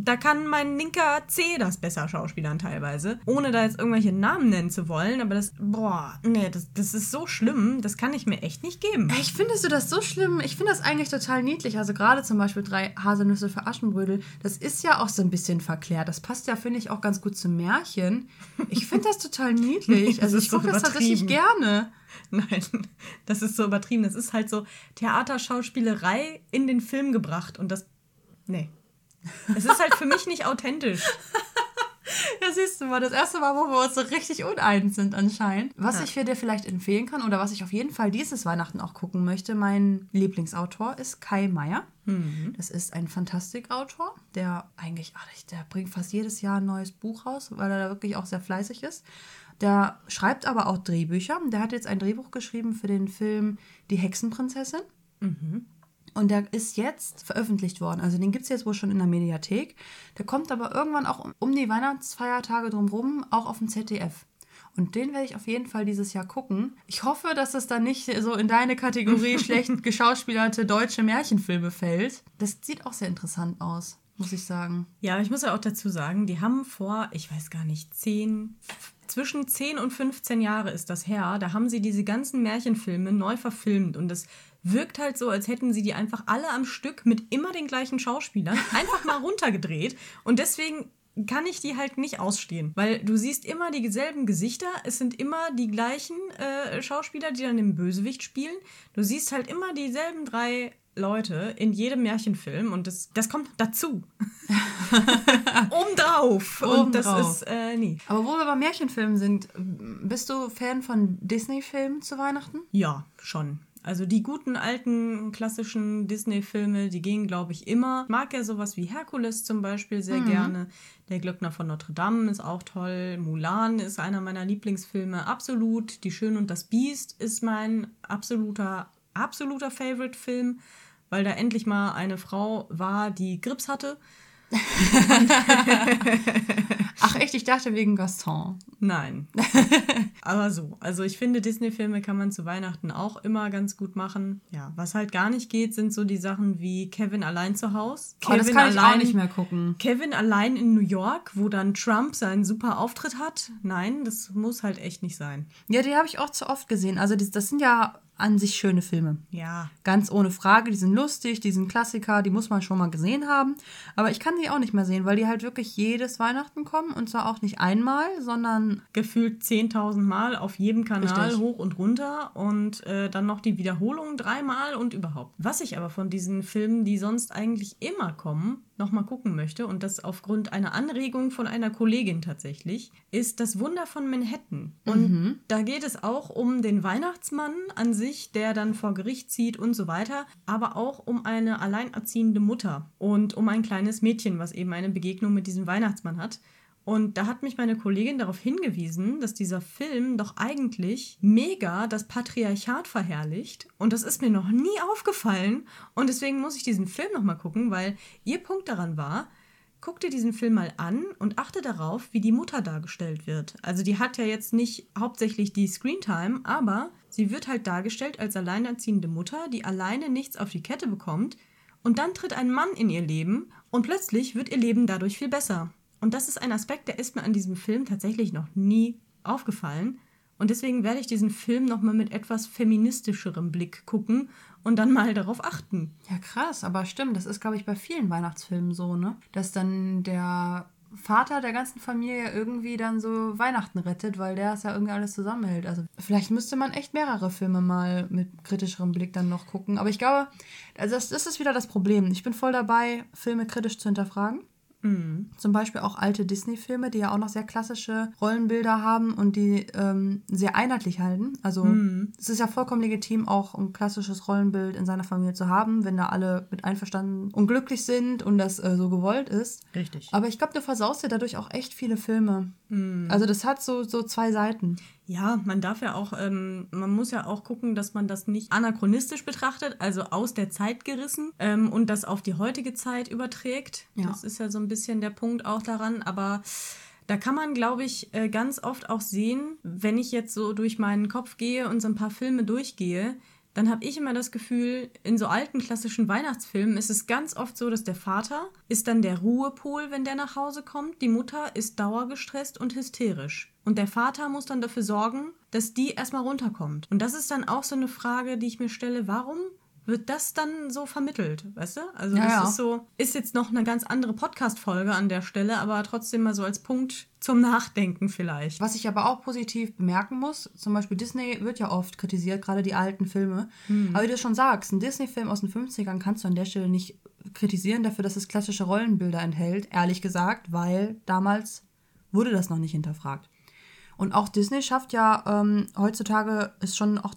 Da 0.05 0.17
kann 0.17 0.47
mein 0.47 0.77
linker 0.77 1.23
C 1.27 1.41
das 1.57 1.77
besser 1.77 2.07
schauspielern 2.07 2.59
teilweise, 2.59 3.19
ohne 3.25 3.51
da 3.51 3.63
jetzt 3.63 3.79
irgendwelche 3.79 4.11
Namen 4.11 4.49
nennen 4.49 4.69
zu 4.69 4.87
wollen. 4.87 5.21
Aber 5.21 5.35
das, 5.35 5.53
boah, 5.59 6.19
nee, 6.23 6.49
das, 6.49 6.73
das 6.73 6.93
ist 6.93 7.11
so 7.11 7.27
schlimm, 7.27 7.81
das 7.81 7.97
kann 7.97 8.13
ich 8.13 8.25
mir 8.25 8.41
echt 8.41 8.63
nicht 8.63 8.81
geben. 8.81 9.09
Echt, 9.09 9.35
findest 9.35 9.63
du 9.63 9.69
das 9.69 9.89
so 9.89 10.01
schlimm? 10.01 10.41
Ich 10.43 10.55
finde 10.55 10.71
das 10.71 10.81
eigentlich 10.81 11.09
total 11.09 11.43
niedlich. 11.43 11.77
Also 11.77 11.93
gerade 11.93 12.23
zum 12.23 12.37
Beispiel 12.37 12.63
drei 12.63 12.93
Haselnüsse 12.95 13.49
für 13.49 13.67
Aschenbrödel, 13.67 14.21
das 14.41 14.57
ist 14.57 14.83
ja 14.83 15.01
auch 15.01 15.09
so 15.09 15.21
ein 15.21 15.29
bisschen 15.29 15.61
verklärt. 15.61 16.07
Das 16.07 16.19
passt 16.19 16.47
ja, 16.47 16.55
finde 16.55 16.79
ich, 16.79 16.89
auch 16.89 17.01
ganz 17.01 17.21
gut 17.21 17.37
zum 17.37 17.55
Märchen. 17.55 18.29
Ich 18.69 18.87
finde 18.87 19.05
das 19.05 19.17
total 19.17 19.53
niedlich. 19.53 20.19
Das 20.19 20.25
Also 20.29 20.37
ich 20.37 20.49
so 20.49 20.57
gucke 20.57 20.71
das 20.71 20.83
tatsächlich 20.83 21.27
gerne. 21.27 21.91
Nein, 22.31 22.63
das 23.25 23.41
ist 23.41 23.55
so 23.55 23.63
übertrieben. 23.63 24.03
Das 24.03 24.15
ist 24.15 24.33
halt 24.33 24.49
so 24.49 24.65
Theaterschauspielerei 24.95 26.41
in 26.51 26.67
den 26.67 26.81
Film 26.81 27.11
gebracht 27.11 27.59
und 27.59 27.71
das, 27.71 27.85
nee. 28.47 28.69
Es 29.55 29.65
ist 29.65 29.79
halt 29.79 29.95
für 29.95 30.05
mich 30.05 30.27
nicht 30.27 30.45
authentisch. 30.45 31.03
Ja, 32.41 32.51
siehst 32.51 32.81
du 32.81 32.85
mal, 32.85 32.99
das 32.99 33.11
erste 33.11 33.39
Mal, 33.39 33.55
wo 33.55 33.69
wir 33.69 33.85
uns 33.85 33.95
so 33.95 34.01
richtig 34.01 34.43
uneins 34.43 34.95
sind 34.95 35.13
anscheinend. 35.13 35.73
Was 35.77 36.01
ich 36.01 36.13
dir 36.13 36.35
vielleicht 36.35 36.65
empfehlen 36.65 37.05
kann 37.05 37.21
oder 37.21 37.39
was 37.39 37.51
ich 37.51 37.63
auf 37.63 37.71
jeden 37.71 37.91
Fall 37.91 38.11
dieses 38.11 38.45
Weihnachten 38.45 38.81
auch 38.81 38.93
gucken 38.93 39.23
möchte, 39.25 39.55
mein 39.55 40.09
Lieblingsautor 40.11 40.97
ist 40.97 41.21
Kai 41.21 41.47
Meier. 41.47 41.83
Das 42.57 42.71
ist 42.71 42.93
ein 42.93 43.07
Fantastikautor, 43.07 44.15
der 44.33 44.67
eigentlich, 44.75 45.13
ach, 45.15 45.27
der 45.51 45.65
bringt 45.69 45.89
fast 45.89 46.11
jedes 46.11 46.41
Jahr 46.41 46.57
ein 46.57 46.65
neues 46.65 46.91
Buch 46.91 47.25
raus, 47.27 47.49
weil 47.51 47.69
er 47.69 47.79
da 47.83 47.89
wirklich 47.89 48.15
auch 48.15 48.25
sehr 48.25 48.41
fleißig 48.41 48.81
ist. 48.83 49.05
Der 49.61 49.99
schreibt 50.07 50.47
aber 50.47 50.67
auch 50.67 50.79
Drehbücher. 50.79 51.39
Der 51.51 51.59
hat 51.59 51.73
jetzt 51.73 51.85
ein 51.85 51.99
Drehbuch 51.99 52.31
geschrieben 52.31 52.73
für 52.73 52.87
den 52.87 53.07
Film 53.07 53.57
Die 53.91 53.97
Hexenprinzessin. 53.97 54.81
Und 56.13 56.29
der 56.31 56.51
ist 56.53 56.77
jetzt 56.77 57.23
veröffentlicht 57.23 57.81
worden. 57.81 58.01
Also 58.01 58.17
den 58.17 58.31
gibt 58.31 58.43
es 58.43 58.49
jetzt 58.49 58.65
wohl 58.65 58.73
schon 58.73 58.91
in 58.91 58.97
der 58.97 59.07
Mediathek. 59.07 59.75
Der 60.17 60.25
kommt 60.25 60.51
aber 60.51 60.73
irgendwann 60.73 61.05
auch 61.05 61.27
um- 61.39 61.55
die 61.55 61.69
Weihnachtsfeiertage 61.69 62.69
drumherum 62.69 63.25
auch 63.31 63.45
auf 63.45 63.59
dem 63.59 63.67
ZDF. 63.67 64.25
Und 64.77 64.95
den 64.95 65.13
werde 65.13 65.25
ich 65.25 65.35
auf 65.35 65.47
jeden 65.47 65.65
Fall 65.67 65.83
dieses 65.85 66.13
Jahr 66.13 66.25
gucken. 66.25 66.77
Ich 66.87 67.03
hoffe, 67.03 67.29
dass 67.35 67.53
es 67.53 67.67
dann 67.67 67.83
nicht 67.83 68.05
so 68.21 68.33
in 68.35 68.47
deine 68.47 68.75
Kategorie 68.75 69.37
schlecht 69.39 69.83
geschauspielerte 69.83 70.65
deutsche 70.65 71.03
Märchenfilme 71.03 71.71
fällt. 71.71 72.23
Das 72.37 72.57
sieht 72.61 72.85
auch 72.85 72.93
sehr 72.93 73.07
interessant 73.07 73.59
aus, 73.59 73.97
muss 74.17 74.31
ich 74.31 74.45
sagen. 74.45 74.85
Ja, 75.01 75.19
ich 75.19 75.29
muss 75.31 75.41
ja 75.41 75.53
auch 75.53 75.59
dazu 75.59 75.89
sagen, 75.89 76.27
die 76.27 76.39
haben 76.39 76.65
vor, 76.65 77.09
ich 77.11 77.31
weiß 77.31 77.49
gar 77.49 77.65
nicht, 77.65 77.93
zehn, 77.93 78.55
zwischen 79.09 79.47
10 79.47 79.77
und 79.77 79.91
15 79.91 80.41
Jahre 80.41 80.71
ist 80.71 80.89
das 80.89 81.07
her, 81.07 81.37
da 81.39 81.53
haben 81.53 81.69
sie 81.69 81.81
diese 81.81 82.03
ganzen 82.03 82.43
Märchenfilme 82.43 83.11
neu 83.11 83.37
verfilmt 83.37 83.97
und 83.97 84.11
es 84.11 84.27
wirkt 84.63 84.99
halt 84.99 85.17
so, 85.17 85.29
als 85.29 85.47
hätten 85.47 85.73
sie 85.73 85.81
die 85.81 85.93
einfach 85.93 86.23
alle 86.25 86.49
am 86.49 86.65
Stück 86.65 87.05
mit 87.05 87.33
immer 87.33 87.51
den 87.51 87.67
gleichen 87.67 87.99
Schauspielern 87.99 88.57
einfach 88.73 89.03
mal 89.05 89.17
runtergedreht 89.17 89.97
und 90.23 90.39
deswegen 90.39 90.91
kann 91.27 91.45
ich 91.45 91.59
die 91.59 91.75
halt 91.75 91.97
nicht 91.97 92.19
ausstehen, 92.19 92.71
weil 92.75 92.99
du 92.99 93.17
siehst 93.17 93.45
immer 93.45 93.71
dieselben 93.71 94.25
Gesichter, 94.25 94.67
es 94.83 94.97
sind 94.97 95.19
immer 95.19 95.51
die 95.57 95.67
gleichen 95.67 96.15
äh, 96.37 96.81
Schauspieler, 96.81 97.31
die 97.31 97.43
dann 97.43 97.57
den 97.57 97.75
Bösewicht 97.75 98.23
spielen. 98.23 98.55
Du 98.93 99.03
siehst 99.03 99.31
halt 99.31 99.49
immer 99.49 99.73
dieselben 99.73 100.23
drei 100.25 100.71
Leute 100.95 101.55
in 101.57 101.73
jedem 101.73 102.03
Märchenfilm 102.03 102.73
und 102.73 102.87
das, 102.87 103.09
das 103.13 103.29
kommt 103.29 103.49
dazu. 103.57 104.03
Obendrauf. 106.21 106.61
Und 106.61 106.95
das 106.95 107.07
Obendrauf. 107.07 107.41
ist, 107.41 107.47
äh, 107.47 107.77
nee. 107.77 107.97
Aber 108.07 108.23
wo 108.25 108.37
wir 108.37 108.45
bei 108.45 108.55
Märchenfilmen 108.55 109.17
sind, 109.17 109.47
bist 109.55 110.29
du 110.29 110.49
Fan 110.49 110.81
von 110.81 111.17
Disney-Filmen 111.21 112.01
zu 112.01 112.17
Weihnachten? 112.17 112.59
Ja, 112.71 113.05
schon. 113.21 113.59
Also 113.81 114.05
die 114.05 114.23
guten 114.23 114.57
alten 114.57 115.31
klassischen 115.31 116.07
Disney-Filme, 116.07 116.89
die 116.89 117.01
gehen, 117.01 117.27
glaube 117.27 117.53
ich, 117.53 117.65
immer. 117.67 118.03
Ich 118.03 118.09
mag 118.09 118.33
ja 118.33 118.43
sowas 118.43 118.75
wie 118.75 118.85
Herkules 118.85 119.45
zum 119.45 119.61
Beispiel 119.61 120.01
sehr 120.01 120.19
gerne. 120.19 120.67
Der 121.07 121.19
Glöckner 121.19 121.51
von 121.51 121.67
Notre 121.67 121.93
Dame 121.93 122.29
ist 122.29 122.41
auch 122.41 122.61
toll. 122.61 123.17
Mulan 123.17 123.79
ist 123.79 123.97
einer 123.97 124.19
meiner 124.19 124.43
Lieblingsfilme. 124.43 125.25
Absolut. 125.25 126.03
Die 126.03 126.11
Schön 126.11 126.35
und 126.35 126.51
das 126.51 126.65
Biest 126.65 127.15
ist 127.19 127.41
mein 127.41 127.87
absoluter, 128.01 128.91
absoluter 129.13 129.71
Favorite-Film, 129.71 130.59
weil 131.09 131.23
da 131.23 131.31
endlich 131.31 131.65
mal 131.65 131.93
eine 131.93 132.17
Frau 132.17 132.67
war, 132.69 133.11
die 133.11 133.39
Grips 133.39 133.69
hatte. 133.69 133.97
Ach 137.01 137.15
echt, 137.15 137.33
ich 137.33 137.43
dachte 137.43 137.73
wegen 137.73 137.95
Gaston. 137.95 138.59
Nein. 138.79 139.27
Aber 140.21 140.51
so. 140.51 140.77
Also 140.79 141.03
ich 141.03 141.17
finde, 141.17 141.41
Disney-Filme 141.41 142.01
kann 142.01 142.17
man 142.17 142.31
zu 142.31 142.45
Weihnachten 142.45 142.91
auch 142.91 143.23
immer 143.23 143.49
ganz 143.49 143.77
gut 143.77 143.95
machen. 143.95 144.41
Ja, 144.51 144.73
was 144.75 144.95
halt 144.95 145.11
gar 145.11 145.29
nicht 145.29 145.49
geht, 145.49 145.73
sind 145.73 145.93
so 145.93 146.03
die 146.03 146.17
Sachen 146.17 146.59
wie 146.59 146.89
Kevin 146.89 147.23
allein 147.23 147.55
zu 147.55 147.73
Hause. 147.73 148.15
Oh, 148.27 148.33
das 148.33 148.51
kann 148.51 148.71
ich 148.71 148.79
auch 148.79 148.97
nicht 148.97 149.13
mehr 149.13 149.27
gucken. 149.27 149.75
Kevin 149.79 150.13
allein 150.13 150.55
in 150.55 150.73
New 150.73 150.81
York, 150.81 151.31
wo 151.35 151.49
dann 151.49 151.73
Trump 151.73 152.15
seinen 152.15 152.43
super 152.43 152.79
Auftritt 152.79 153.17
hat. 153.17 153.51
Nein, 153.61 154.03
das 154.03 154.31
muss 154.31 154.63
halt 154.63 154.79
echt 154.79 155.03
nicht 155.03 155.17
sein. 155.17 155.47
Ja, 155.67 155.81
die 155.81 155.95
habe 155.95 156.07
ich 156.07 156.19
auch 156.19 156.31
zu 156.31 156.47
oft 156.47 156.67
gesehen. 156.67 156.97
Also 156.97 157.15
das, 157.15 157.31
das 157.31 157.49
sind 157.49 157.61
ja 157.61 157.99
an 158.19 158.37
sich 158.37 158.55
schöne 158.55 158.81
Filme. 158.81 159.17
Ja. 159.31 159.69
Ganz 159.83 160.11
ohne 160.11 160.31
Frage. 160.31 160.71
Die 160.71 160.77
sind 160.77 160.93
lustig, 160.93 161.39
die 161.39 161.51
sind 161.51 161.67
Klassiker, 161.69 162.21
die 162.21 162.29
muss 162.29 162.49
man 162.49 162.61
schon 162.61 162.77
mal 162.77 162.89
gesehen 162.89 163.27
haben. 163.27 163.55
Aber 163.95 164.11
ich 164.11 164.19
kann 164.19 164.33
die 164.41 164.49
auch 164.49 164.59
nicht 164.59 164.73
mehr 164.73 164.85
sehen, 164.85 165.05
weil 165.05 165.15
die 165.15 165.27
halt 165.27 165.43
wirklich 165.43 165.75
jedes 165.77 166.19
Weihnachten 166.19 166.65
kommen. 166.65 166.91
Und 166.91 167.09
zwar 167.09 167.29
auch 167.29 167.41
nicht 167.41 167.59
einmal, 167.59 168.07
sondern 168.21 168.81
Gefühlt 168.93 169.43
10.000 169.43 170.01
Mal 170.01 170.35
auf 170.35 170.59
jedem 170.59 170.85
Kanal 170.85 171.29
Richtig. 171.29 171.39
hoch 171.39 171.59
und 171.59 171.77
runter 171.77 172.35
und 172.35 172.85
äh, 172.85 173.09
dann 173.09 173.25
noch 173.25 173.39
die 173.39 173.57
Wiederholung 173.57 174.17
dreimal 174.17 174.75
und 174.75 174.93
überhaupt. 174.93 175.33
Was 175.37 175.61
ich 175.61 175.77
aber 175.77 175.89
von 175.89 176.09
diesen 176.09 176.43
Filmen, 176.43 176.85
die 176.85 176.97
sonst 176.97 177.31
eigentlich 177.31 177.77
immer 177.79 178.13
kommen, 178.13 178.63
nochmal 178.77 179.05
gucken 179.05 179.35
möchte 179.35 179.67
und 179.67 179.83
das 179.83 180.03
aufgrund 180.03 180.53
einer 180.53 180.73
Anregung 180.73 181.31
von 181.31 181.47
einer 181.47 181.69
Kollegin 181.69 182.21
tatsächlich, 182.21 182.91
ist 183.11 183.39
Das 183.39 183.59
Wunder 183.59 183.85
von 183.85 184.09
Manhattan. 184.09 184.73
Und 184.85 185.39
da 185.47 185.61
geht 185.61 185.83
es 185.83 186.01
auch 186.01 186.29
um 186.29 186.61
den 186.61 186.83
Weihnachtsmann 186.83 187.53
an 187.75 187.93
sich, 187.93 188.08
der 188.31 188.53
dann 188.53 188.73
vor 188.73 188.93
Gericht 188.93 189.31
zieht 189.31 189.57
und 189.57 189.73
so 189.73 189.87
weiter, 189.87 190.25
aber 190.45 190.75
auch 190.75 191.05
um 191.05 191.25
eine 191.25 191.61
alleinerziehende 191.61 192.39
Mutter 192.39 192.89
und 192.97 193.35
um 193.35 193.47
ein 193.49 193.61
kleines 193.61 194.01
Mädchen, 194.01 194.39
was 194.39 194.51
eben 194.51 194.73
eine 194.73 194.89
Begegnung 194.89 195.33
mit 195.33 195.47
diesem 195.47 195.67
Weihnachtsmann 195.67 196.17
hat. 196.17 196.39
Und 196.85 197.17
da 197.17 197.27
hat 197.27 197.43
mich 197.43 197.57
meine 197.57 197.77
Kollegin 197.77 198.17
darauf 198.17 198.39
hingewiesen, 198.39 199.19
dass 199.19 199.35
dieser 199.35 199.61
Film 199.61 200.17
doch 200.17 200.37
eigentlich 200.37 201.19
mega 201.21 201.85
das 201.85 202.07
Patriarchat 202.07 202.87
verherrlicht. 202.87 203.67
Und 203.77 203.93
das 203.93 204.01
ist 204.01 204.21
mir 204.23 204.31
noch 204.31 204.49
nie 204.49 204.79
aufgefallen. 204.91 205.67
Und 205.93 206.07
deswegen 206.07 206.39
muss 206.39 206.55
ich 206.55 206.63
diesen 206.63 206.87
Film 206.87 207.09
nochmal 207.13 207.37
gucken, 207.37 207.69
weil 207.69 207.95
ihr 208.23 208.39
Punkt 208.39 208.69
daran 208.69 208.97
war, 208.97 209.29
guck 209.81 209.99
dir 209.99 210.09
diesen 210.09 210.33
Film 210.33 210.53
mal 210.55 210.73
an 210.77 211.05
und 211.19 211.37
achte 211.37 211.61
darauf, 211.61 212.09
wie 212.11 212.21
die 212.21 212.31
Mutter 212.31 212.61
dargestellt 212.61 213.27
wird. 213.27 213.55
Also 213.61 213.83
die 213.83 213.97
hat 213.97 214.17
ja 214.17 214.25
jetzt 214.25 214.53
nicht 214.53 214.87
hauptsächlich 214.97 215.53
die 215.53 215.67
Screentime, 215.67 216.41
aber 216.43 216.91
sie 217.09 217.31
wird 217.31 217.47
halt 217.47 217.67
dargestellt 217.67 218.19
als 218.19 218.35
alleinerziehende 218.35 219.07
Mutter, 219.07 219.47
die 219.51 219.65
alleine 219.65 220.09
nichts 220.09 220.37
auf 220.37 220.49
die 220.49 220.63
Kette 220.63 220.87
bekommt. 220.87 221.37
Und 221.83 221.97
dann 221.97 222.13
tritt 222.13 222.33
ein 222.33 222.51
Mann 222.51 222.69
in 222.75 222.89
ihr 222.89 223.01
Leben 223.01 223.51
und 223.69 223.83
plötzlich 223.83 224.35
wird 224.35 224.49
ihr 224.49 224.57
Leben 224.57 224.85
dadurch 224.85 225.17
viel 225.17 225.29
besser. 225.29 225.71
Und 226.01 226.13
das 226.13 226.27
ist 226.27 226.41
ein 226.41 226.51
Aspekt, 226.51 226.87
der 226.87 226.99
ist 226.99 227.15
mir 227.15 227.23
an 227.23 227.33
diesem 227.33 227.55
Film 227.55 227.85
tatsächlich 227.85 228.33
noch 228.33 228.47
nie 228.55 228.99
aufgefallen. 229.23 229.99
Und 230.39 230.49
deswegen 230.49 230.83
werde 230.83 230.99
ich 230.99 231.05
diesen 231.05 231.29
Film 231.29 231.65
nochmal 231.65 231.93
mit 231.93 232.11
etwas 232.11 232.47
feministischerem 232.47 233.51
Blick 233.51 233.85
gucken 233.85 234.29
und 234.63 234.77
dann 234.77 234.91
mal 234.91 235.13
darauf 235.13 235.43
achten. 235.43 235.93
Ja, 236.09 236.17
krass, 236.17 236.63
aber 236.63 236.85
stimmt, 236.85 237.15
das 237.15 237.27
ist, 237.27 237.39
glaube 237.39 237.57
ich, 237.57 237.65
bei 237.65 237.75
vielen 237.75 238.09
Weihnachtsfilmen 238.09 238.73
so, 238.73 238.95
ne? 238.95 239.15
Dass 239.33 239.51
dann 239.51 240.01
der 240.03 240.65
Vater 240.95 241.41
der 241.41 241.53
ganzen 241.53 241.79
Familie 241.79 242.31
irgendwie 242.31 242.77
dann 242.77 242.99
so 242.99 243.37
Weihnachten 243.37 243.79
rettet, 243.79 244.17
weil 244.17 244.35
der 244.35 244.53
es 244.53 244.63
ja 244.63 244.73
irgendwie 244.73 244.91
alles 244.91 245.13
zusammenhält. 245.13 245.67
Also 245.67 245.83
vielleicht 245.99 246.31
müsste 246.31 246.55
man 246.55 246.71
echt 246.71 246.93
mehrere 246.93 247.29
Filme 247.29 247.61
mal 247.61 248.07
mit 248.09 248.43
kritischerem 248.43 248.91
Blick 248.91 249.13
dann 249.13 249.29
noch 249.29 249.45
gucken. 249.45 249.77
Aber 249.77 249.89
ich 249.89 249.99
glaube, 249.99 250.27
also 250.77 250.95
das, 250.95 251.09
das 251.09 251.27
ist 251.27 251.39
wieder 251.39 251.53
das 251.53 251.67
Problem. 251.67 252.07
Ich 252.07 252.23
bin 252.23 252.33
voll 252.33 252.51
dabei, 252.51 253.03
Filme 253.13 253.45
kritisch 253.45 253.77
zu 253.77 253.87
hinterfragen. 253.87 254.41
Zum 255.37 255.51
Beispiel 255.51 255.81
auch 255.81 255.97
alte 255.97 256.25
Disney-Filme, 256.25 256.89
die 256.89 256.99
ja 256.99 257.11
auch 257.11 257.17
noch 257.17 257.29
sehr 257.29 257.43
klassische 257.43 258.11
Rollenbilder 258.21 258.81
haben 258.81 259.13
und 259.13 259.35
die 259.35 259.67
ähm, 259.73 260.21
sehr 260.27 260.55
einheitlich 260.55 260.99
halten. 260.99 261.33
Also 261.43 261.65
es 262.17 262.29
ist 262.29 262.39
ja 262.39 262.47
vollkommen 262.47 262.81
legitim, 262.81 263.27
auch 263.27 263.55
ein 263.55 263.73
klassisches 263.73 264.27
Rollenbild 264.27 264.75
in 264.75 264.85
seiner 264.85 265.03
Familie 265.03 265.33
zu 265.33 265.47
haben, 265.47 265.83
wenn 265.83 265.97
da 265.97 266.07
alle 266.07 266.47
mit 266.51 266.63
einverstanden 266.63 267.29
und 267.33 267.47
glücklich 267.47 267.85
sind 267.85 268.23
und 268.23 268.37
das 268.37 268.59
äh, 268.59 268.75
so 268.77 268.89
gewollt 268.89 269.29
ist. 269.29 269.63
Richtig. 269.75 270.09
Aber 270.11 270.27
ich 270.27 270.37
glaube, 270.37 270.53
du 270.53 270.61
versaust 270.61 271.03
dir 271.03 271.09
dadurch 271.09 271.35
auch 271.37 271.51
echt 271.51 271.73
viele 271.73 271.97
Filme. 271.97 272.51
Also 273.09 273.25
das 273.25 273.43
hat 273.43 273.61
so, 273.61 273.83
so 273.83 274.03
zwei 274.03 274.31
Seiten. 274.31 274.77
Ja, 275.09 275.41
man 275.43 275.59
darf 275.59 275.81
ja 275.81 275.95
auch, 275.95 276.13
ähm, 276.15 276.67
man 276.69 276.91
muss 276.91 277.09
ja 277.09 277.25
auch 277.25 277.43
gucken, 277.43 277.73
dass 277.73 277.95
man 277.95 278.07
das 278.07 278.27
nicht 278.27 278.51
anachronistisch 278.51 279.25
betrachtet, 279.25 279.77
also 279.79 280.03
aus 280.03 280.35
der 280.35 280.51
Zeit 280.51 280.85
gerissen 280.85 281.31
ähm, 281.39 281.73
und 281.73 281.89
das 281.89 282.05
auf 282.05 282.21
die 282.21 282.35
heutige 282.35 282.75
Zeit 282.75 283.07
überträgt. 283.07 283.87
Ja. 283.95 284.05
Das 284.05 284.23
ist 284.23 284.37
ja 284.37 284.51
so 284.51 284.59
ein 284.59 284.67
bisschen 284.67 285.01
der 285.01 285.09
Punkt 285.09 285.47
auch 285.47 285.63
daran, 285.63 286.03
aber 286.03 286.43
da 287.07 287.17
kann 287.17 287.33
man, 287.33 287.55
glaube 287.55 287.83
ich, 287.83 288.13
äh, 288.13 288.29
ganz 288.29 288.61
oft 288.61 288.91
auch 288.91 289.01
sehen, 289.01 289.57
wenn 289.63 289.97
ich 289.97 290.11
jetzt 290.11 290.31
so 290.31 290.53
durch 290.53 290.77
meinen 290.77 291.09
Kopf 291.09 291.37
gehe 291.37 291.67
und 291.67 291.81
so 291.81 291.87
ein 291.87 291.95
paar 291.95 292.11
Filme 292.11 292.43
durchgehe, 292.43 293.17
dann 293.55 293.71
habe 293.71 293.83
ich 293.83 293.97
immer 293.97 294.13
das 294.13 294.31
Gefühl, 294.31 294.91
in 295.01 295.17
so 295.17 295.25
alten 295.25 295.57
klassischen 295.57 296.07
Weihnachtsfilmen 296.07 296.77
ist 296.77 296.91
es 296.91 297.07
ganz 297.07 297.35
oft 297.35 297.57
so, 297.57 297.71
dass 297.71 297.83
der 297.83 297.95
Vater 297.95 298.49
ist 298.67 298.87
dann 298.87 299.01
der 299.01 299.17
Ruhepol, 299.19 299.89
wenn 299.89 300.05
der 300.05 300.13
nach 300.13 300.35
Hause 300.35 300.61
kommt. 300.61 301.01
Die 301.01 301.09
Mutter 301.09 301.55
ist 301.55 301.79
dauergestresst 301.79 302.59
und 302.59 302.75
hysterisch. 302.75 303.51
Und 303.69 303.77
der 303.77 303.85
Vater 303.85 304.29
muss 304.29 304.45
dann 304.45 304.61
dafür 304.61 304.81
sorgen, 304.81 305.31
dass 305.51 305.75
die 305.75 305.91
erstmal 305.91 306.23
runterkommt. 306.23 306.87
Und 306.89 307.03
das 307.03 307.13
ist 307.13 307.29
dann 307.29 307.43
auch 307.47 307.63
so 307.63 307.75
eine 307.75 307.87
Frage, 307.87 308.39
die 308.39 308.47
ich 308.47 308.59
mir 308.59 308.67
stelle, 308.67 309.07
warum 309.07 309.37
wird 309.85 310.09
das 310.09 310.33
dann 310.33 310.71
so 310.71 310.87
vermittelt, 310.87 311.45
weißt 311.53 311.77
du? 311.77 311.81
Also 311.93 312.17
Ja, 312.17 312.23
das 312.23 312.33
ja. 312.33 312.43
ist 312.45 312.55
so, 312.55 312.87
ist 312.97 313.13
jetzt 313.13 313.35
noch 313.35 313.49
eine 313.49 313.63
ganz 313.63 313.83
andere 313.83 314.13
Podcast-Folge 314.13 314.95
an 314.95 315.07
der 315.07 315.21
Stelle, 315.21 315.59
aber 315.59 315.83
trotzdem 315.83 316.23
mal 316.23 316.33
so 316.33 316.43
als 316.43 316.63
Punkt 316.63 317.09
zum 317.19 317.41
Nachdenken 317.41 318.09
vielleicht. 318.09 318.59
Was 318.59 318.73
ich 318.73 318.87
aber 318.87 319.07
auch 319.07 319.21
positiv 319.21 319.77
bemerken 319.77 320.19
muss, 320.19 320.49
zum 320.55 320.73
Beispiel 320.73 320.97
Disney 320.97 321.37
wird 321.41 321.59
ja 321.59 321.69
oft 321.69 321.99
kritisiert, 321.99 322.43
gerade 322.43 322.63
die 322.63 322.73
alten 322.73 323.05
Filme. 323.05 323.49
Aber 323.93 324.03
wie 324.03 324.07
du 324.07 324.17
schon 324.17 324.33
sagst, 324.33 324.71
ein 324.71 324.79
Disney-Film 324.79 325.29
aus 325.29 325.41
den 325.41 325.53
50ern 325.53 325.99
kannst 325.99 326.23
du 326.23 326.27
an 326.27 326.33
der 326.33 326.45
Stelle 326.45 326.69
nicht 326.69 326.97
kritisieren 327.35 327.83
dafür, 327.83 328.01
dass 328.01 328.15
es 328.15 328.27
klassische 328.27 328.63
Rollenbilder 328.63 329.21
enthält, 329.21 329.67
ehrlich 329.71 330.01
gesagt, 330.01 330.51
weil 330.51 330.99
damals 331.05 331.61
wurde 332.11 332.31
das 332.31 332.49
noch 332.49 332.57
nicht 332.57 332.71
hinterfragt. 332.71 333.29
Und 333.99 334.13
auch 334.13 334.29
Disney 334.29 334.61
schafft 334.61 334.93
ja 334.93 335.23
ähm, 335.27 335.67
heutzutage 335.77 336.53
es 336.61 336.77
schon 336.77 336.97
auch 336.97 337.13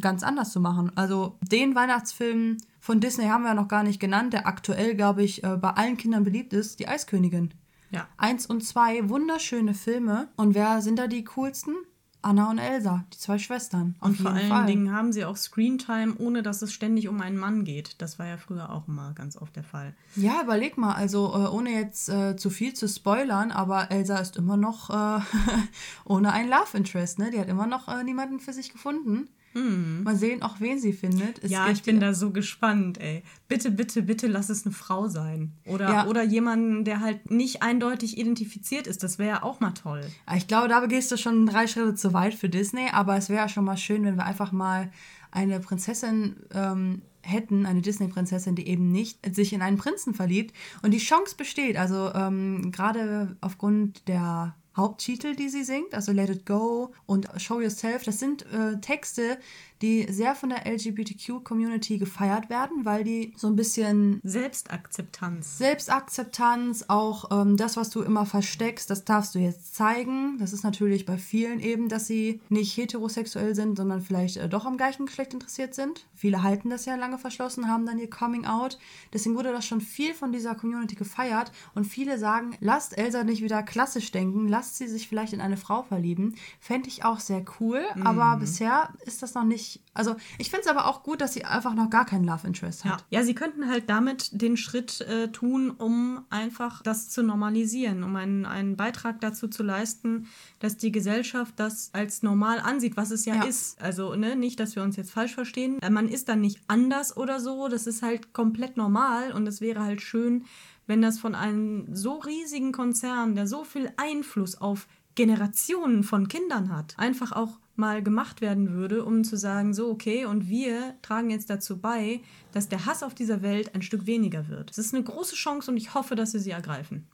ganz 0.00 0.22
anders 0.22 0.50
zu 0.50 0.60
machen. 0.60 0.90
Also 0.94 1.36
den 1.42 1.74
Weihnachtsfilm 1.74 2.56
von 2.80 3.00
Disney 3.00 3.26
haben 3.26 3.42
wir 3.42 3.50
ja 3.50 3.54
noch 3.54 3.68
gar 3.68 3.82
nicht 3.82 4.00
genannt, 4.00 4.32
der 4.32 4.46
aktuell, 4.46 4.94
glaube 4.94 5.22
ich, 5.22 5.44
äh, 5.44 5.58
bei 5.58 5.68
allen 5.72 5.98
Kindern 5.98 6.24
beliebt 6.24 6.54
ist, 6.54 6.80
Die 6.80 6.88
Eiskönigin. 6.88 7.52
Ja. 7.90 8.08
Eins 8.16 8.46
und 8.46 8.64
zwei 8.64 9.10
wunderschöne 9.10 9.74
Filme. 9.74 10.28
Und 10.36 10.54
wer 10.54 10.80
sind 10.80 10.98
da 10.98 11.06
die 11.06 11.24
coolsten? 11.24 11.74
Anna 12.22 12.50
und 12.50 12.58
Elsa, 12.58 13.04
die 13.12 13.18
zwei 13.18 13.38
Schwestern. 13.38 13.96
Und 14.00 14.16
vor 14.16 14.30
allen 14.30 14.48
Fall. 14.48 14.66
Dingen 14.66 14.92
haben 14.92 15.12
sie 15.12 15.24
auch 15.24 15.36
Screentime, 15.36 16.14
ohne 16.18 16.42
dass 16.42 16.62
es 16.62 16.72
ständig 16.72 17.08
um 17.08 17.20
einen 17.20 17.36
Mann 17.36 17.64
geht. 17.64 18.00
Das 18.00 18.18
war 18.18 18.26
ja 18.26 18.36
früher 18.36 18.70
auch 18.70 18.88
immer 18.88 19.12
ganz 19.14 19.36
oft 19.36 19.54
der 19.56 19.64
Fall. 19.64 19.94
Ja, 20.14 20.42
überleg 20.42 20.78
mal, 20.78 20.94
also 20.94 21.32
äh, 21.34 21.48
ohne 21.48 21.70
jetzt 21.70 22.08
äh, 22.08 22.36
zu 22.36 22.48
viel 22.50 22.74
zu 22.74 22.88
spoilern, 22.88 23.50
aber 23.50 23.90
Elsa 23.90 24.18
ist 24.18 24.36
immer 24.36 24.56
noch 24.56 24.90
äh, 24.90 25.20
ohne 26.04 26.32
einen 26.32 26.48
Love 26.48 26.76
Interest, 26.76 27.18
ne? 27.18 27.30
Die 27.30 27.40
hat 27.40 27.48
immer 27.48 27.66
noch 27.66 27.88
äh, 27.88 28.04
niemanden 28.04 28.40
für 28.40 28.52
sich 28.52 28.72
gefunden. 28.72 29.28
Mal 29.54 30.16
sehen, 30.16 30.42
auch 30.42 30.60
wen 30.60 30.78
sie 30.78 30.92
findet. 30.92 31.42
Es 31.44 31.50
ja, 31.50 31.68
ich 31.70 31.82
bin 31.82 32.00
da 32.00 32.14
so 32.14 32.30
gespannt, 32.30 32.98
ey. 33.00 33.22
Bitte, 33.48 33.70
bitte, 33.70 34.02
bitte 34.02 34.26
lass 34.26 34.48
es 34.48 34.64
eine 34.64 34.74
Frau 34.74 35.08
sein. 35.08 35.52
Oder, 35.66 35.88
Ja. 35.90 36.06
oder 36.06 36.22
jemanden, 36.22 36.84
der 36.84 37.00
halt 37.00 37.30
nicht 37.30 37.62
eindeutig 37.62 38.16
identifiziert 38.18 38.86
ist. 38.86 39.02
Das 39.02 39.18
wäre 39.18 39.28
ja 39.36 39.42
auch 39.42 39.60
mal 39.60 39.72
toll. 39.72 40.02
Ich 40.36 40.46
glaube, 40.46 40.68
da 40.68 40.84
gehst 40.86 41.12
du 41.12 41.16
schon 41.16 41.46
drei 41.46 41.66
Schritte 41.66 41.94
zu 41.94 42.12
weit 42.12 42.34
für 42.34 42.48
Disney, 42.48 42.88
aber 42.92 43.16
es 43.16 43.28
wäre 43.28 43.48
schon 43.48 43.64
mal 43.64 43.76
schön, 43.76 44.04
wenn 44.04 44.16
wir 44.16 44.24
einfach 44.24 44.52
mal 44.52 44.90
eine 45.30 45.60
Prinzessin 45.60 46.36
ähm, 46.54 47.02
hätten, 47.22 47.66
eine 47.66 47.82
Disney-Prinzessin, 47.82 48.54
die 48.54 48.66
eben 48.68 48.90
nicht 48.90 49.18
sich 49.34 49.52
in 49.52 49.62
einen 49.62 49.76
Prinzen 49.78 50.12
verliebt. 50.14 50.54
Und 50.82 50.92
die 50.92 50.98
Chance 50.98 51.36
besteht, 51.36 51.76
also 51.76 52.12
ähm, 52.14 52.72
gerade 52.72 53.36
aufgrund 53.40 54.08
der 54.08 54.54
Haupttitel, 54.76 55.34
die 55.34 55.48
sie 55.48 55.64
singt, 55.64 55.94
also 55.94 56.12
Let 56.12 56.30
It 56.30 56.46
Go 56.46 56.92
und 57.06 57.28
Show 57.36 57.60
Yourself, 57.60 58.04
das 58.04 58.18
sind 58.18 58.46
äh, 58.52 58.80
Texte, 58.80 59.38
die 59.82 60.06
sehr 60.10 60.34
von 60.34 60.50
der 60.50 60.64
LGBTQ-Community 60.66 61.98
gefeiert 61.98 62.48
werden, 62.48 62.84
weil 62.84 63.02
die 63.02 63.32
so 63.36 63.48
ein 63.48 63.56
bisschen 63.56 64.20
Selbstakzeptanz. 64.22 65.58
Selbstakzeptanz, 65.58 66.84
auch 66.88 67.30
ähm, 67.32 67.56
das, 67.56 67.76
was 67.76 67.90
du 67.90 68.02
immer 68.02 68.24
versteckst, 68.24 68.88
das 68.88 69.04
darfst 69.04 69.34
du 69.34 69.40
jetzt 69.40 69.74
zeigen. 69.74 70.38
Das 70.38 70.52
ist 70.52 70.62
natürlich 70.62 71.04
bei 71.04 71.18
vielen 71.18 71.60
eben, 71.60 71.88
dass 71.88 72.06
sie 72.06 72.40
nicht 72.48 72.76
heterosexuell 72.76 73.54
sind, 73.54 73.76
sondern 73.76 74.00
vielleicht 74.00 74.36
äh, 74.36 74.48
doch 74.48 74.64
am 74.64 74.76
gleichen 74.76 75.06
Geschlecht 75.06 75.34
interessiert 75.34 75.74
sind. 75.74 76.06
Viele 76.14 76.42
halten 76.42 76.70
das 76.70 76.84
ja 76.84 76.94
lange 76.94 77.18
verschlossen, 77.18 77.68
haben 77.68 77.84
dann 77.84 77.98
ihr 77.98 78.08
Coming 78.08 78.46
Out. 78.46 78.78
Deswegen 79.12 79.34
wurde 79.34 79.52
das 79.52 79.66
schon 79.66 79.80
viel 79.80 80.14
von 80.14 80.32
dieser 80.32 80.54
Community 80.54 80.94
gefeiert 80.94 81.50
und 81.74 81.84
viele 81.84 82.18
sagen, 82.18 82.56
lasst 82.60 82.96
Elsa 82.96 83.24
nicht 83.24 83.42
wieder 83.42 83.62
klassisch 83.62 84.12
denken, 84.12 84.48
lasst 84.48 84.76
sie 84.76 84.86
sich 84.86 85.08
vielleicht 85.08 85.32
in 85.32 85.40
eine 85.40 85.56
Frau 85.56 85.82
verlieben. 85.82 86.36
Fände 86.60 86.88
ich 86.88 87.04
auch 87.04 87.18
sehr 87.18 87.44
cool, 87.58 87.84
aber 88.04 88.36
bisher 88.36 88.90
ist 89.04 89.22
das 89.22 89.34
noch 89.34 89.44
nicht. 89.44 89.71
Also 89.94 90.16
ich 90.38 90.50
finde 90.50 90.62
es 90.62 90.66
aber 90.68 90.86
auch 90.86 91.02
gut, 91.02 91.20
dass 91.20 91.32
sie 91.34 91.44
einfach 91.44 91.74
noch 91.74 91.90
gar 91.90 92.04
keinen 92.06 92.24
Love 92.24 92.46
Interest 92.46 92.84
Ja. 92.84 92.92
hat. 92.92 93.04
ja, 93.10 93.22
sie 93.22 93.34
könnten 93.34 93.68
halt 93.68 93.88
damit 93.90 94.30
den 94.40 94.56
Schritt 94.56 95.00
äh, 95.02 95.28
tun, 95.32 95.70
um 95.70 96.24
einfach 96.30 96.82
das 96.82 97.08
zu 97.08 97.22
normalisieren, 97.22 98.02
um 98.04 98.16
einen, 98.16 98.46
einen 98.46 98.76
Beitrag 98.76 99.20
dazu 99.20 99.48
zu 99.48 99.62
leisten, 99.62 100.26
dass 100.60 100.76
die 100.76 100.92
Gesellschaft 100.92 101.54
das 101.56 101.90
als 101.92 102.22
normal 102.22 102.58
ansieht, 102.60 102.96
was 102.96 103.10
es 103.10 103.24
ja, 103.24 103.34
Ja. 103.36 103.42
ist. 103.44 103.80
Also 103.80 104.14
ne, 104.14 104.36
nicht, 104.36 104.58
dass 104.60 104.76
wir 104.76 104.82
uns 104.82 104.96
jetzt 104.96 105.10
falsch 105.12 105.34
verstehen. 105.34 105.78
Äh, 105.82 105.90
Man 105.90 106.08
ist 106.08 106.28
dann 106.28 106.40
nicht 106.40 106.60
anders 106.68 107.16
oder 107.16 107.40
so, 107.40 107.68
das 107.68 107.86
ist 107.86 108.02
halt 108.02 108.32
komplett 108.32 108.76
normal 108.76 109.32
und 109.32 109.46
es 109.46 109.60
wäre 109.60 109.82
halt 109.84 110.00
schön, 110.02 110.44
wenn 110.86 111.00
das 111.00 111.18
von 111.20 111.34
einem 111.34 111.94
so 111.94 112.18
riesigen 112.18 112.72
Konzern, 112.72 113.34
der 113.36 113.46
so 113.46 113.62
viel 113.64 113.92
Einfluss 113.96 114.56
auf 114.60 114.88
Generationen 115.14 116.02
von 116.02 116.26
Kindern 116.28 116.74
hat, 116.74 116.94
einfach 116.98 117.32
auch 117.32 117.58
mal 117.76 118.02
gemacht 118.02 118.40
werden 118.40 118.72
würde, 118.72 119.04
um 119.04 119.24
zu 119.24 119.36
sagen, 119.36 119.74
so, 119.74 119.90
okay, 119.90 120.24
und 120.26 120.48
wir 120.48 120.94
tragen 121.02 121.30
jetzt 121.30 121.50
dazu 121.50 121.78
bei, 121.78 122.20
dass 122.52 122.68
der 122.68 122.86
Hass 122.86 123.02
auf 123.02 123.14
dieser 123.14 123.42
Welt 123.42 123.74
ein 123.74 123.82
Stück 123.82 124.06
weniger 124.06 124.48
wird. 124.48 124.70
Es 124.70 124.78
ist 124.78 124.94
eine 124.94 125.04
große 125.04 125.34
Chance 125.34 125.70
und 125.70 125.76
ich 125.76 125.94
hoffe, 125.94 126.14
dass 126.14 126.32
sie 126.32 126.38
sie 126.38 126.50
ergreifen. 126.50 127.06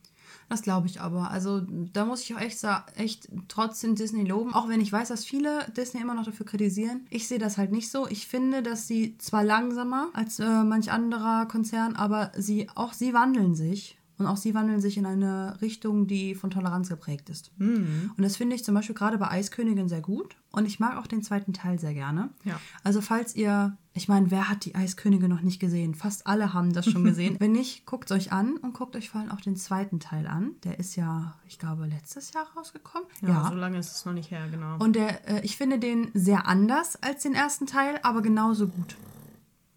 Das 0.49 0.63
glaube 0.63 0.87
ich 0.87 1.01
aber. 1.01 1.31
Also 1.31 1.61
da 1.93 2.07
muss 2.07 2.23
ich 2.23 2.35
auch 2.35 2.41
echt, 2.41 2.59
echt 2.97 3.29
trotzdem 3.49 3.95
Disney 3.95 4.25
loben. 4.25 4.55
Auch 4.55 4.69
wenn 4.69 4.81
ich 4.81 4.91
weiß, 4.91 5.09
dass 5.09 5.25
viele 5.25 5.67
Disney 5.77 6.01
immer 6.01 6.15
noch 6.15 6.25
dafür 6.25 6.47
kritisieren. 6.47 7.07
Ich 7.11 7.29
sehe 7.29 7.39
das 7.39 7.59
halt 7.59 7.71
nicht 7.71 7.91
so. 7.91 8.07
Ich 8.09 8.27
finde, 8.27 8.63
dass 8.63 8.87
sie 8.87 9.17
zwar 9.19 9.45
langsamer 9.45 10.09
als 10.15 10.39
äh, 10.39 10.65
manch 10.65 10.91
anderer 10.91 11.47
Konzern, 11.47 11.97
aber 11.97 12.33
sie 12.35 12.69
auch 12.75 12.95
sie 12.95 13.13
wandeln 13.13 13.55
sich. 13.55 13.98
Und 14.19 14.27
auch 14.27 14.37
sie 14.37 14.55
wandeln 14.55 14.81
sich 14.81 14.99
in 14.99 15.07
eine 15.07 15.61
Richtung, 15.61 16.07
die 16.09 16.35
von 16.35 16.51
Toleranz 16.51 16.89
geprägt 16.89 17.31
ist. 17.31 17.53
Und 18.17 18.23
das 18.23 18.37
finde 18.37 18.57
ich 18.57 18.65
zum 18.65 18.75
Beispiel 18.75 18.95
gerade 18.95 19.17
bei 19.17 19.31
Eiskönigin 19.31 19.89
sehr 19.89 20.01
gut. 20.01 20.37
Und 20.51 20.67
ich 20.67 20.81
mag 20.81 20.97
auch 20.97 21.07
den 21.07 21.23
zweiten 21.23 21.53
Teil 21.53 21.79
sehr 21.79 21.95
gerne. 21.95 22.31
Ja. 22.43 22.59
Also 22.83 23.01
falls 23.01 23.37
ihr, 23.37 23.77
ich 23.93 24.09
meine, 24.09 24.31
wer 24.31 24.49
hat 24.49 24.65
die 24.65 24.75
Eiskönigin 24.75 25.29
noch 25.29 25.43
nicht 25.43 25.61
gesehen? 25.61 25.95
Fast 25.95 26.27
alle 26.27 26.53
haben 26.53 26.73
das 26.73 26.87
schon 26.87 27.05
gesehen. 27.05 27.37
Wenn 27.41 27.53
nicht, 27.53 27.87
guckt 27.87 28.11
euch 28.11 28.33
an 28.33 28.57
und 28.57 28.73
guckt 28.73 28.97
euch 28.97 29.11
vor 29.11 29.21
allem 29.21 29.31
auch 29.31 29.41
den 29.41 29.57
zweiten 29.57 30.01
Teil 30.01 30.27
an. 30.27 30.53
Der 30.65 30.79
ist 30.81 30.97
ja, 30.97 31.37
ich 31.47 31.59
glaube, 31.59 31.87
letztes 31.87 32.33
Jahr 32.33 32.47
rausgekommen. 32.57 33.07
Ja, 33.21 33.47
so 33.49 33.55
lange 33.55 33.79
ist 33.79 33.93
es 33.93 34.05
noch 34.05 34.15
nicht 34.15 34.31
her, 34.31 34.49
genau. 34.51 34.79
Und 34.79 34.97
der, 34.97 35.29
äh, 35.29 35.45
ich 35.45 35.57
finde 35.57 35.79
den 35.79 36.11
sehr 36.15 36.47
anders 36.47 37.01
als 37.03 37.23
den 37.23 37.35
ersten 37.35 37.67
Teil, 37.67 38.01
aber 38.03 38.23
genauso 38.23 38.69
gut. 38.69 38.97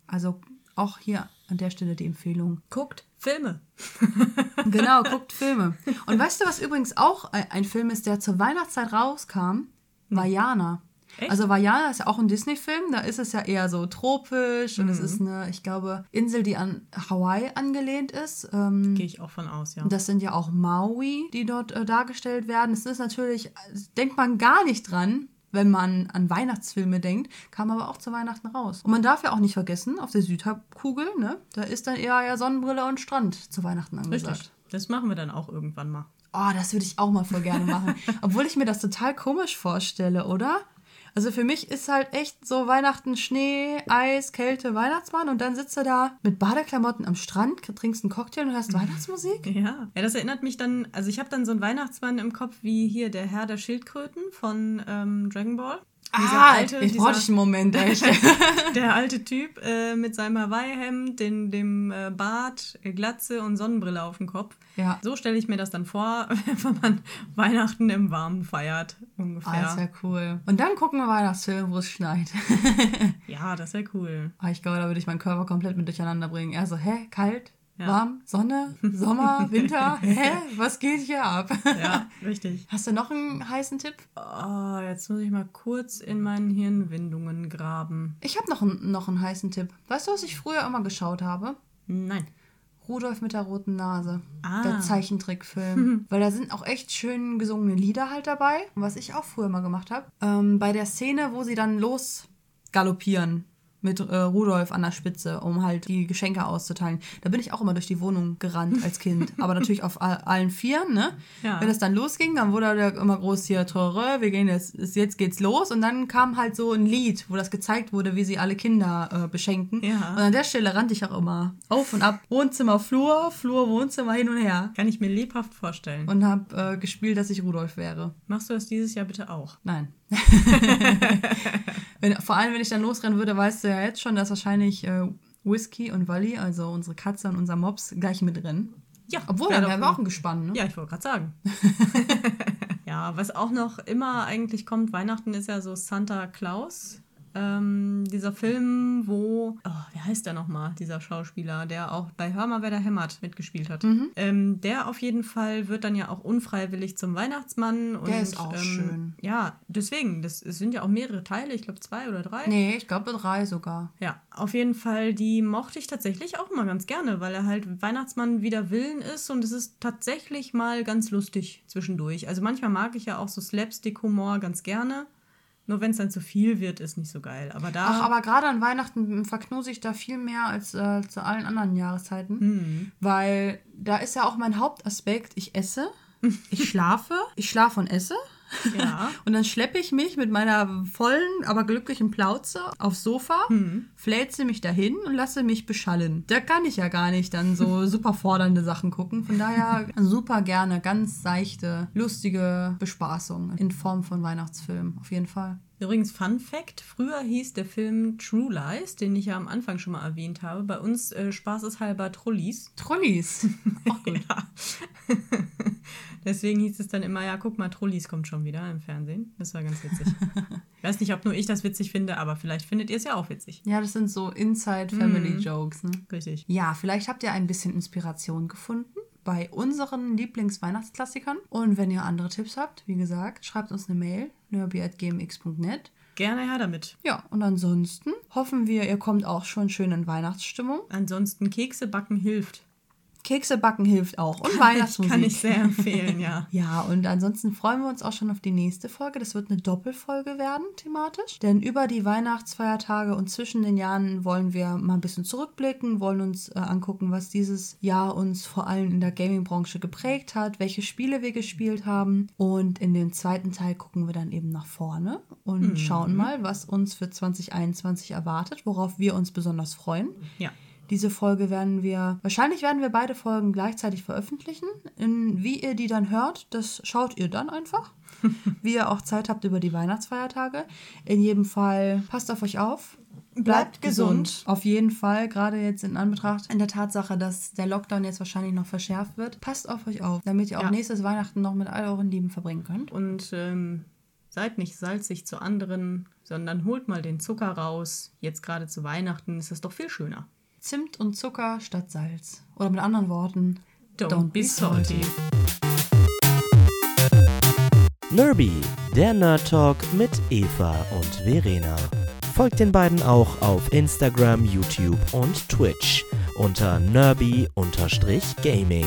Also 0.08 0.40
auch 0.76 0.98
hier 0.98 1.30
an 1.52 1.58
der 1.58 1.70
Stelle 1.70 1.96
die 1.96 2.06
Empfehlung. 2.06 2.62
Guckt 2.70 3.06
Filme. 3.18 3.62
Genau, 4.66 5.04
guckt 5.04 5.34
Filme. 5.34 5.76
Und 6.06 6.20
weißt 6.20 6.42
du, 6.42 6.46
was 6.46 6.60
übrigens 6.60 6.96
auch 6.96 7.32
ein 7.34 7.66
Film 7.66 7.90
ist, 7.90 8.06
der 8.06 8.20
zur 8.20 8.40
Weihnachtszeit 8.40 8.94
rauskam? 8.94 9.68
Vajana. 10.10 10.82
Echt? 11.18 11.30
Also 11.30 11.50
Vajana 11.50 11.90
ist 11.90 12.00
ja 12.00 12.08
auch 12.08 12.20
ein 12.20 12.28
Disney-Film, 12.28 12.92
da 12.92 13.00
ist 13.00 13.20
es 13.20 13.34
ja 13.34 13.42
eher 13.42 13.70
so 13.70 13.86
tropisch 13.86 14.80
und 14.80 14.88
es 14.88 15.00
ist 15.00 15.20
eine, 15.20 15.50
ich 15.50 15.62
glaube, 15.62 16.06
Insel, 16.12 16.44
die 16.44 16.56
an 16.56 16.88
Hawaii 17.10 17.52
angelehnt 17.56 18.12
ist. 18.12 18.50
Ähm, 18.54 18.96
Gehe 18.96 19.06
ich 19.06 19.20
auch 19.20 19.30
von 19.30 19.48
aus, 19.48 19.76
ja. 19.76 19.84
das 19.88 20.06
sind 20.06 20.22
ja 20.22 20.34
auch 20.34 20.52
Maui, 20.52 21.30
die 21.34 21.46
dort 21.46 21.74
äh, 21.74 21.86
dargestellt 21.86 22.48
werden. 22.48 22.74
Es 22.74 22.86
ist 22.86 23.00
natürlich, 23.00 23.52
denkt 23.98 24.16
man 24.16 24.38
gar 24.38 24.64
nicht 24.64 24.90
dran, 24.90 25.28
wenn 25.52 25.70
man 25.70 26.08
an 26.12 26.30
Weihnachtsfilme 26.30 27.00
denkt, 27.00 27.32
kam 27.52 27.72
aber 27.72 27.90
auch 27.90 27.98
zu 27.98 28.12
Weihnachten 28.12 28.48
raus. 28.48 28.82
Und 28.84 28.92
man 28.92 29.02
darf 29.02 29.24
ja 29.24 29.32
auch 29.32 29.40
nicht 29.40 29.54
vergessen, 29.54 30.00
auf 30.00 30.12
der 30.12 30.22
Südhalbkugel, 30.22 31.08
ne, 31.20 31.38
da 31.54 31.64
ist 31.64 31.88
dann 31.88 31.96
eher 31.96 32.22
ja 32.22 32.38
Sonnenbrille 32.38 32.86
und 32.86 33.00
Strand 33.00 33.52
zu 33.52 33.64
Weihnachten 33.64 34.00
angesagt. 34.00 34.40
Richtig. 34.40 34.52
Das 34.70 34.90
machen 34.90 35.10
wir 35.10 35.16
dann 35.16 35.30
auch 35.30 35.50
irgendwann 35.50 35.90
mal. 35.90 36.06
Oh, 36.34 36.52
das 36.54 36.72
würde 36.72 36.86
ich 36.86 36.98
auch 36.98 37.12
mal 37.12 37.26
voll 37.26 37.42
gerne 37.42 37.66
machen. 37.66 37.96
Obwohl 38.22 38.46
ich 38.46 38.56
mir 38.56 38.66
das 38.66 38.80
total 38.80 39.14
komisch 39.14 39.58
vorstelle, 39.58 40.28
oder? 40.28 40.62
Also 41.14 41.32
für 41.32 41.44
mich 41.44 41.70
ist 41.70 41.88
halt 41.90 42.14
echt 42.14 42.48
so 42.48 42.68
Weihnachten, 42.68 43.18
Schnee, 43.18 43.78
Eis, 43.88 44.32
Kälte, 44.32 44.74
Weihnachtsmann 44.74 45.30
und 45.30 45.42
dann 45.42 45.56
sitzt 45.56 45.76
du 45.78 45.84
da 45.84 46.18
mit 46.24 46.40
Badeklamotten 46.40 47.06
am 47.06 47.16
Strand, 47.16 47.62
trinkst 47.76 48.04
einen 48.04 48.12
Cocktail 48.12 48.44
und 48.44 48.54
hörst 48.54 48.74
Weihnachtsmusik. 48.74 49.46
Ja. 49.46 49.90
Ja, 49.96 50.02
das 50.02 50.16
erinnert 50.16 50.44
mich 50.44 50.58
dann, 50.58 50.88
also 50.92 51.10
ich 51.10 51.20
habe 51.20 51.30
dann 51.30 51.46
so 51.46 51.52
einen 51.52 51.62
Weihnachtsmann 51.62 52.20
im 52.20 52.34
Kopf 52.34 52.56
wie 52.62 52.88
hier 52.88 53.10
der 53.10 53.26
Herr 53.26 53.46
der 53.46 53.58
Schildkröten 53.58 54.22
von 54.32 54.82
ähm, 54.88 55.30
Dragon 55.30 55.58
Ball. 55.58 55.80
Ah, 56.12 56.60
jetzt 56.60 56.98
brauchte 56.98 57.20
ich 57.20 57.30
einen 57.30 57.36
Moment, 57.36 57.76
echt. 57.78 58.04
der 58.76 58.94
alte 58.96 59.24
Typ 59.24 59.60
äh, 59.64 59.96
mit 59.96 60.16
seinem 60.16 60.38
Hawaii-Hemd, 60.38 61.20
dem 61.20 61.92
äh, 61.92 62.12
Bart, 62.12 62.80
äh, 62.84 62.92
Glatze 62.92 63.42
und 63.42 63.58
Sonnenbrille 63.58 64.04
auf 64.04 64.18
dem 64.18 64.28
Kopf. 64.28 64.56
Ja. 64.76 65.00
So 65.02 65.16
stelle 65.16 65.38
ich 65.38 65.48
mir 65.48 65.58
das 65.58 65.70
dann 65.70 65.86
vor, 65.86 66.28
wenn 66.46 66.80
man 66.82 67.02
Weihnachten 67.36 67.90
im 67.90 68.12
Warmen 68.12 68.44
feiert, 68.44 68.96
ungefähr. 69.18 69.54
Ah, 69.54 69.62
das 69.62 69.78
wäre 69.78 69.90
cool. 70.04 70.40
Und 70.46 70.60
dann 70.60 70.76
gucken 70.76 71.00
wir 71.00 71.08
Weihnachtsfilme, 71.08 71.72
wo 71.72 71.78
es 71.78 71.90
schneit. 71.90 72.32
ja, 73.28 73.56
das 73.56 73.74
wäre 73.74 73.86
cool. 73.94 74.32
Ah, 74.38 74.50
ich 74.50 74.62
glaube, 74.62 74.78
da 74.78 74.88
würde 74.88 75.00
ich 75.00 75.08
meinen 75.08 75.20
Körper 75.20 75.46
komplett 75.46 75.78
mit 75.78 75.88
durcheinander 75.88 76.30
bringen. 76.30 76.54
Er 76.54 76.68
so, 76.68 76.76
hä, 76.76 77.08
kalt, 77.10 77.52
Ja. 77.78 77.88
warm, 77.88 78.22
Sonne, 78.26 78.76
Sommer, 78.94 79.48
Winter, 79.52 79.98
hä, 80.02 80.32
was 80.58 80.78
geht 80.78 81.00
hier 81.02 81.24
ab? 81.26 81.50
Ja, 81.66 82.06
richtig. 82.24 82.68
Hast 82.70 82.86
du 82.86 82.92
noch 82.92 83.10
einen 83.10 83.50
heißen 83.50 83.80
Tipp? 83.80 83.96
Oh, 84.16 84.78
jetzt 84.84 85.10
muss 85.10 85.20
ich 85.22 85.32
mal 85.32 85.48
kurz 85.52 86.00
in 86.00 86.22
meinen 86.22 86.52
Hirnwindungen 86.52 87.50
graben. 87.50 88.18
Ich 88.22 88.38
habe 88.38 88.50
noch, 88.50 88.62
einen- 88.62 88.92
noch 88.92 89.08
einen 89.08 89.20
heißen 89.22 89.50
Tipp. 89.50 89.70
Weißt 89.88 90.08
du, 90.08 90.12
was 90.12 90.22
ich 90.24 90.38
früher 90.38 90.64
immer 90.66 90.84
geschaut 90.84 91.22
habe? 91.24 91.56
Nein. 91.88 92.28
Rudolf 92.88 93.22
mit 93.22 93.34
der 93.34 93.42
roten 93.44 93.76
Nase. 93.78 94.22
Ah. 94.44 94.62
Der 94.64 94.82
Zeichentrickfilm. 94.82 96.06
Weil 96.10 96.20
da 96.20 96.30
sind 96.32 96.52
auch 96.54 96.66
echt 96.66 96.92
schön 96.92 97.40
gesungene 97.40 97.76
Lieder 97.76 98.10
halt 98.10 98.28
dabei. 98.28 98.60
Was 98.76 98.96
ich 98.96 99.14
auch 99.14 99.24
früher 99.24 99.50
mal 99.50 99.62
gemacht 99.62 99.92
habe, 99.92 100.06
ähm, 100.22 100.60
bei 100.60 100.72
der 100.72 100.86
Szene, 100.86 101.30
wo 101.34 101.44
sie 101.44 101.56
dann 101.56 101.80
los 101.80 102.26
galoppieren 102.72 103.46
mit 103.82 104.00
äh, 104.00 104.16
Rudolf 104.16 104.72
an 104.72 104.82
der 104.82 104.92
Spitze, 104.92 105.40
um 105.42 105.64
halt 105.64 105.88
die 105.88 106.08
Geschenke 106.08 106.46
auszuteilen. 106.46 107.00
Da 107.22 107.30
bin 107.30 107.40
ich 107.40 107.54
auch 107.54 107.62
immer 107.62 107.74
durch 107.74 107.88
die 107.88 108.00
Wohnung 108.00 108.38
gerannt 108.40 108.84
als 108.84 109.00
Kind. 109.00 109.34
Aber 109.40 109.54
natürlich 109.54 109.84
auf 109.84 110.02
all, 110.02 110.18
allen 110.18 110.50
Vieren, 110.50 110.94
ne? 110.94 111.12
Ja. 111.44 111.60
Wenn 111.60 111.70
es 111.70 111.80
dann 111.80 111.94
losging, 111.94 112.36
dann 112.36 112.52
wurde 112.52 112.76
der 112.76 112.96
immer 112.96 113.18
groß 113.18 113.46
hier, 113.46 113.66
Tore, 113.66 114.22
wir 114.22 114.32
gehen 114.32 114.48
jetzt, 114.48 114.76
jetzt 114.96 115.18
geht's 115.18 115.40
los. 115.40 115.72
Und 115.72 115.82
dann 115.82 116.08
kam 116.08 116.38
halt 116.38 116.56
so 116.56 116.74
ein 116.74 116.86
Lied, 116.86 117.26
wo 117.30 117.36
das 117.36 117.50
gezeigt 117.52 117.94
wurde, 117.94 118.16
wie 118.16 118.24
sie 118.24 118.38
alle 118.38 118.56
Kinder 118.56 119.10
äh, 119.12 119.28
beschenken. 119.28 119.84
Ja. 119.84 120.14
Und 120.14 120.20
an 120.20 120.32
der 120.32 120.44
Stelle 120.44 120.74
rannte 120.76 120.94
ich 120.94 121.04
auch 121.06 121.18
immer 121.18 121.56
auf 121.70 121.94
und 121.94 122.02
ab. 122.02 122.22
Wohnzimmer, 122.30 122.80
Flur, 122.80 123.32
Flur, 123.32 123.68
Wohnzimmer, 123.68 124.14
hin 124.14 124.30
und 124.30 124.38
her. 124.38 124.72
Kann 124.76 124.88
ich 124.88 125.00
mir 125.00 125.10
lebhaft 125.10 125.54
vorstellen. 125.54 126.08
Und 126.08 126.26
habe 126.26 126.74
äh, 126.74 126.78
gespielt, 126.78 127.18
dass 127.18 127.30
ich 127.30 127.44
Rudolf 127.44 127.78
wäre. 127.78 128.14
Machst 128.28 128.50
du 128.50 128.54
das 128.54 128.68
dieses 128.68 128.94
Jahr 128.96 129.06
bitte 129.06 129.30
auch? 129.30 129.58
Nein. 129.64 129.90
wenn, 132.02 132.16
vor 132.16 132.36
allem, 132.36 132.54
wenn 132.54 132.62
ich 132.62 132.70
dann 132.70 132.82
losrennen 132.82 133.18
würde, 133.18 133.38
weißt 133.38 133.64
du 133.64 133.70
ja 133.70 133.82
jetzt 133.82 134.02
schon, 134.02 134.16
dass 134.16 134.30
wahrscheinlich 134.30 134.86
äh, 134.86 135.08
Whisky 135.44 135.92
und 135.92 136.08
Wally, 136.08 136.38
also 136.38 136.70
unsere 136.70 136.96
Katze 136.96 137.30
und 137.30 137.38
unser 137.38 137.56
Mops, 137.56 137.96
gleich 137.98 138.22
mitrennen. 138.22 138.74
Ja. 139.08 139.22
Obwohl, 139.28 139.50
dann 139.50 139.66
wären 139.66 139.80
wir 139.80 139.90
auch 139.90 139.98
ein 139.98 140.06
Gespann, 140.06 140.48
ne? 140.48 140.54
Ja, 140.56 140.66
ich 140.66 140.76
wollte 140.78 140.90
gerade 140.90 141.04
sagen. 141.04 141.34
ja, 142.86 143.16
was 143.16 143.32
auch 143.32 143.52
noch 143.52 143.80
immer 143.80 144.26
eigentlich 144.26 144.66
kommt, 144.66 144.94
Weihnachten 144.94 145.34
ist 145.34 145.48
ja 145.48 145.62
so 145.62 145.76
Santa 145.76 146.28
Claus. 146.28 147.02
Ähm, 147.36 148.04
dieser 148.12 148.32
Film, 148.32 149.04
wo, 149.08 149.58
oh, 149.64 149.70
wie 149.94 150.00
heißt 150.00 150.26
der 150.26 150.34
nochmal, 150.34 150.74
dieser 150.80 151.02
Schauspieler, 151.02 151.66
der 151.66 151.94
auch 151.94 152.12
bei 152.12 152.34
Hör 152.34 152.48
mal, 152.48 152.62
wer 152.62 152.72
da 152.72 152.78
hämmert 152.78 153.20
mitgespielt 153.22 153.70
hat. 153.70 153.84
Mhm. 153.84 154.10
Ähm, 154.16 154.62
der 154.62 154.88
auf 154.88 155.02
jeden 155.02 155.24
Fall 155.24 155.68
wird 155.68 155.84
dann 155.84 155.96
ja 155.96 156.10
auch 156.10 156.24
unfreiwillig 156.24 156.98
zum 156.98 157.16
Weihnachtsmann. 157.16 157.96
Und, 157.96 158.10
ist 158.10 158.40
auch 158.40 158.54
ähm, 158.54 158.60
schön. 158.60 159.14
Ja, 159.22 159.60
deswegen, 159.68 160.22
das, 160.22 160.42
es 160.42 160.58
sind 160.58 160.74
ja 160.74 160.84
auch 160.84 160.88
mehrere 160.88 161.24
Teile, 161.24 161.54
ich 161.54 161.64
glaube 161.64 161.80
zwei 161.80 162.10
oder 162.10 162.22
drei. 162.22 162.48
Nee, 162.48 162.76
ich 162.76 162.88
glaube 162.88 163.12
drei 163.12 163.46
sogar. 163.46 163.92
Ja, 164.00 164.22
auf 164.32 164.54
jeden 164.54 164.76
Fall, 164.76 165.14
die 165.14 165.42
mochte 165.42 165.80
ich 165.80 165.88
tatsächlich 165.88 166.40
auch 166.40 166.50
immer 166.52 166.66
ganz 166.66 166.86
gerne, 166.88 167.20
weil 167.20 167.34
er 167.34 167.46
halt 167.46 167.82
Weihnachtsmann 167.82 168.42
wider 168.42 168.70
Willen 168.70 169.02
ist 169.02 169.30
und 169.30 169.44
es 169.44 169.52
ist 169.52 169.80
tatsächlich 169.80 170.54
mal 170.54 170.84
ganz 170.84 171.12
lustig 171.12 171.64
zwischendurch. 171.68 172.28
Also 172.28 172.42
manchmal 172.42 172.70
mag 172.72 172.96
ich 172.96 173.06
ja 173.06 173.18
auch 173.18 173.28
so 173.28 173.42
Slapstick-Humor 173.42 174.40
ganz 174.40 174.64
gerne. 174.64 175.06
Nur 175.72 175.80
wenn 175.80 175.92
es 175.92 175.98
dann 175.98 176.12
zu 176.12 176.20
viel 176.20 176.60
wird, 176.60 176.82
ist 176.82 176.98
nicht 176.98 177.10
so 177.10 177.22
geil. 177.22 177.50
Aber 177.56 177.72
da. 177.72 177.88
Ach, 177.88 178.02
aber 178.04 178.20
gerade 178.20 178.46
an 178.48 178.60
Weihnachten 178.60 179.24
verknuse 179.24 179.72
ich 179.72 179.80
da 179.80 179.94
viel 179.94 180.18
mehr 180.18 180.48
als 180.48 180.74
äh, 180.74 181.00
zu 181.08 181.24
allen 181.24 181.46
anderen 181.46 181.78
Jahreszeiten. 181.78 182.40
Hm. 182.42 182.92
Weil 183.00 183.62
da 183.74 183.96
ist 183.96 184.14
ja 184.18 184.26
auch 184.26 184.36
mein 184.36 184.60
Hauptaspekt, 184.60 185.32
ich 185.36 185.56
esse, 185.56 185.90
ich 186.50 186.68
schlafe, 186.68 187.14
ich 187.38 187.50
schlafe 187.50 187.80
und 187.80 187.88
esse. 187.88 188.16
Ja. 188.78 189.10
Und 189.26 189.34
dann 189.34 189.44
schleppe 189.44 189.80
ich 189.80 189.92
mich 189.92 190.18
mit 190.18 190.32
meiner 190.32 190.86
vollen, 190.86 191.46
aber 191.46 191.64
glücklichen 191.64 192.12
Plauze 192.12 192.60
aufs 192.80 193.04
Sofa, 193.04 193.48
fläze 193.96 194.46
mich 194.46 194.62
dahin 194.62 194.96
und 195.06 195.14
lasse 195.14 195.44
mich 195.44 195.66
beschallen. 195.66 196.24
Da 196.28 196.40
kann 196.40 196.66
ich 196.66 196.78
ja 196.78 196.88
gar 196.88 197.12
nicht 197.12 197.34
dann 197.34 197.56
so 197.56 197.86
super 197.88 198.14
fordernde 198.14 198.64
Sachen 198.64 198.92
gucken. 198.92 199.24
Von 199.24 199.38
daher 199.38 199.88
super 199.98 200.42
gerne 200.42 200.82
ganz 200.82 201.22
seichte, 201.22 201.88
lustige 201.94 202.76
Bespaßung 202.80 203.58
in 203.58 203.72
Form 203.72 204.04
von 204.04 204.24
Weihnachtsfilmen. 204.24 204.98
Auf 205.00 205.12
jeden 205.12 205.28
Fall. 205.28 205.60
Übrigens, 205.82 206.12
Fun 206.12 206.40
Fact: 206.40 206.80
Früher 206.80 207.20
hieß 207.22 207.54
der 207.54 207.66
Film 207.66 208.20
True 208.20 208.54
Lies, 208.54 208.96
den 208.96 209.16
ich 209.16 209.26
ja 209.26 209.36
am 209.36 209.48
Anfang 209.48 209.80
schon 209.80 209.94
mal 209.94 210.06
erwähnt 210.06 210.44
habe. 210.44 210.62
Bei 210.62 210.80
uns 210.80 211.12
äh, 211.12 211.32
spaßeshalber 211.32 212.12
Trullis. 212.12 212.72
Trollis. 212.76 213.48
Auch 213.90 214.04
gut. 214.04 214.22
Ja. 214.30 214.48
Deswegen 216.24 216.60
hieß 216.60 216.80
es 216.80 216.88
dann 216.88 217.02
immer, 217.02 217.26
ja, 217.26 217.36
guck 217.38 217.58
mal, 217.58 217.70
Trullis 217.70 218.08
kommt 218.08 218.28
schon 218.28 218.46
wieder 218.46 218.70
im 218.70 218.80
Fernsehen. 218.80 219.34
Das 219.40 219.56
war 219.56 219.64
ganz 219.64 219.84
witzig. 219.84 220.06
ich 220.78 220.84
weiß 220.84 221.00
nicht, 221.00 221.16
ob 221.16 221.26
nur 221.26 221.34
ich 221.34 221.48
das 221.48 221.64
witzig 221.64 221.92
finde, 221.92 222.18
aber 222.18 222.36
vielleicht 222.36 222.68
findet 222.68 222.92
ihr 222.92 222.98
es 222.98 223.04
ja 223.04 223.16
auch 223.16 223.30
witzig. 223.30 223.64
Ja, 223.66 223.82
das 223.82 223.94
sind 223.94 224.08
so 224.08 224.30
Inside-Family-Jokes. 224.30 225.82
Ne? 225.82 225.92
Richtig. 226.12 226.46
Ja, 226.48 226.76
vielleicht 226.76 227.08
habt 227.08 227.24
ihr 227.24 227.32
ein 227.32 227.48
bisschen 227.48 227.74
Inspiration 227.74 228.48
gefunden 228.48 229.01
bei 229.24 229.50
unseren 229.52 230.18
Lieblingsweihnachtsklassikern. 230.18 231.38
Und 231.50 231.78
wenn 231.78 231.92
ihr 231.92 232.04
andere 232.04 232.30
Tipps 232.30 232.58
habt, 232.58 232.84
wie 232.88 232.96
gesagt, 232.96 233.46
schreibt 233.46 233.72
uns 233.72 233.90
eine 233.90 234.00
Mail, 234.00 234.32
nerby.gmx.net. 234.50 235.92
Gerne 236.16 236.42
her 236.50 236.60
damit. 236.60 236.98
Ja, 237.04 237.24
und 237.30 237.42
ansonsten 237.42 238.12
hoffen 238.36 238.68
wir, 238.68 238.88
ihr 238.88 238.98
kommt 238.98 239.26
auch 239.26 239.46
schon 239.46 239.70
schön 239.70 239.92
in 239.92 240.08
Weihnachtsstimmung. 240.08 240.82
Ansonsten 240.90 241.50
Kekse 241.50 241.88
backen 241.88 242.18
hilft. 242.18 242.64
Kekse 243.32 243.58
backen 243.58 243.86
hilft 243.86 244.20
auch. 244.20 244.42
Und 244.42 244.60
Weihnachtsmusik. 244.60 245.10
Kann 245.10 245.24
ich 245.24 245.40
sehr 245.40 245.56
empfehlen, 245.56 246.20
ja. 246.20 246.48
Ja, 246.52 246.82
und 246.82 247.08
ansonsten 247.08 247.54
freuen 247.54 247.80
wir 247.80 247.88
uns 247.88 248.04
auch 248.04 248.12
schon 248.12 248.30
auf 248.30 248.42
die 248.42 248.52
nächste 248.52 248.90
Folge. 248.90 249.20
Das 249.20 249.36
wird 249.36 249.50
eine 249.50 249.62
Doppelfolge 249.62 250.38
werden, 250.38 250.66
thematisch. 250.76 251.40
Denn 251.40 251.62
über 251.62 251.88
die 251.88 252.04
Weihnachtsfeiertage 252.04 253.16
und 253.16 253.30
zwischen 253.30 253.62
den 253.62 253.78
Jahren 253.78 254.26
wollen 254.26 254.52
wir 254.52 254.76
mal 254.76 254.96
ein 254.96 255.02
bisschen 255.02 255.24
zurückblicken, 255.24 256.02
wollen 256.02 256.20
uns 256.20 256.50
äh, 256.50 256.60
angucken, 256.60 257.12
was 257.12 257.30
dieses 257.30 257.78
Jahr 257.80 258.18
uns 258.18 258.46
vor 258.46 258.68
allem 258.68 258.92
in 258.92 259.00
der 259.00 259.14
Gaming-Branche 259.14 259.80
geprägt 259.80 260.36
hat, 260.36 260.60
welche 260.60 260.82
Spiele 260.82 261.22
wir 261.22 261.32
gespielt 261.32 261.86
haben. 261.86 262.28
Und 262.36 262.80
in 262.80 262.94
dem 262.94 263.14
zweiten 263.14 263.54
Teil 263.54 263.76
gucken 263.76 264.08
wir 264.08 264.14
dann 264.14 264.34
eben 264.34 264.50
nach 264.50 264.66
vorne 264.66 265.22
und 265.46 265.80
schauen 265.80 266.18
mal, 266.18 266.44
was 266.44 266.66
uns 266.66 266.96
für 266.96 267.10
2021 267.10 268.12
erwartet, 268.12 268.66
worauf 268.66 269.00
wir 269.00 269.16
uns 269.16 269.32
besonders 269.32 269.74
freuen. 269.74 270.10
Ja. 270.38 270.52
Diese 270.92 271.10
Folge 271.10 271.50
werden 271.50 271.82
wir, 271.84 272.20
wahrscheinlich 272.22 272.62
werden 272.62 272.82
wir 272.82 272.90
beide 272.90 273.16
Folgen 273.16 273.54
gleichzeitig 273.54 274.04
veröffentlichen. 274.04 274.68
In, 274.98 275.42
wie 275.42 275.62
ihr 275.62 275.74
die 275.74 275.88
dann 275.88 276.10
hört, 276.12 276.54
das 276.54 276.82
schaut 276.84 277.18
ihr 277.18 277.30
dann 277.30 277.50
einfach. 277.50 277.94
wie 278.62 278.76
ihr 278.76 278.90
auch 278.92 279.02
Zeit 279.02 279.30
habt 279.30 279.46
über 279.46 279.60
die 279.62 279.72
Weihnachtsfeiertage. 279.74 280.66
In 281.06 281.22
jedem 281.22 281.46
Fall, 281.46 282.04
passt 282.10 282.30
auf 282.30 282.44
euch 282.44 282.60
auf. 282.60 282.98
Bleibt 283.36 283.82
gesund. 283.82 284.44
Auf 284.46 284.66
jeden 284.66 284.92
Fall, 284.92 285.30
gerade 285.30 285.56
jetzt 285.62 285.86
in 285.86 285.96
Anbetracht 285.96 286.52
in 286.52 286.60
der 286.60 286.68
Tatsache, 286.68 287.18
dass 287.18 287.54
der 287.54 287.66
Lockdown 287.68 288.04
jetzt 288.04 288.20
wahrscheinlich 288.20 288.52
noch 288.54 288.66
verschärft 288.66 289.18
wird. 289.18 289.40
Passt 289.40 289.70
auf 289.70 289.88
euch 289.88 290.02
auf, 290.02 290.22
damit 290.26 290.52
ihr 290.52 290.60
auch 290.60 290.64
Ja. 290.64 290.72
nächstes 290.72 291.02
Weihnachten 291.04 291.40
noch 291.40 291.54
mit 291.54 291.70
all 291.70 291.86
euren 291.86 292.12
Lieben 292.12 292.30
verbringen 292.30 292.66
könnt. 292.66 292.92
Und 292.92 293.32
ähm, 293.32 293.86
seid 294.28 294.58
nicht 294.58 294.76
salzig 294.78 295.26
zu 295.26 295.42
anderen, 295.42 296.10
sondern 296.24 296.66
holt 296.66 296.90
mal 296.90 297.02
den 297.02 297.22
Zucker 297.22 297.52
raus. 297.52 298.14
Jetzt 298.20 298.44
gerade 298.44 298.68
zu 298.68 298.84
Weihnachten 298.84 299.38
ist 299.40 299.52
es 299.52 299.62
doch 299.62 299.72
viel 299.72 299.90
schöner. 299.90 300.28
Zimt 300.62 301.00
und 301.00 301.18
Zucker 301.18 301.60
statt 301.60 301.90
Salz. 301.90 302.44
Oder 302.56 302.70
mit 302.70 302.80
anderen 302.80 303.10
Worten, 303.10 303.60
Don't, 303.98 304.30
be 304.30 304.44
salty. 304.44 305.02
Nerby, 308.12 308.52
der 308.96 309.16
Nerd 309.16 309.50
Talk 309.50 309.78
mit 309.94 310.12
Eva 310.30 310.86
und 310.96 311.16
Verena. 311.16 311.76
Folgt 312.36 312.60
den 312.60 312.72
beiden 312.72 313.02
auch 313.02 313.42
auf 313.42 313.74
Instagram, 313.74 314.46
YouTube 314.46 315.00
und 315.14 315.50
Twitch 315.50 316.06
unter 316.36 316.80
nerby-gaming. 316.80 318.86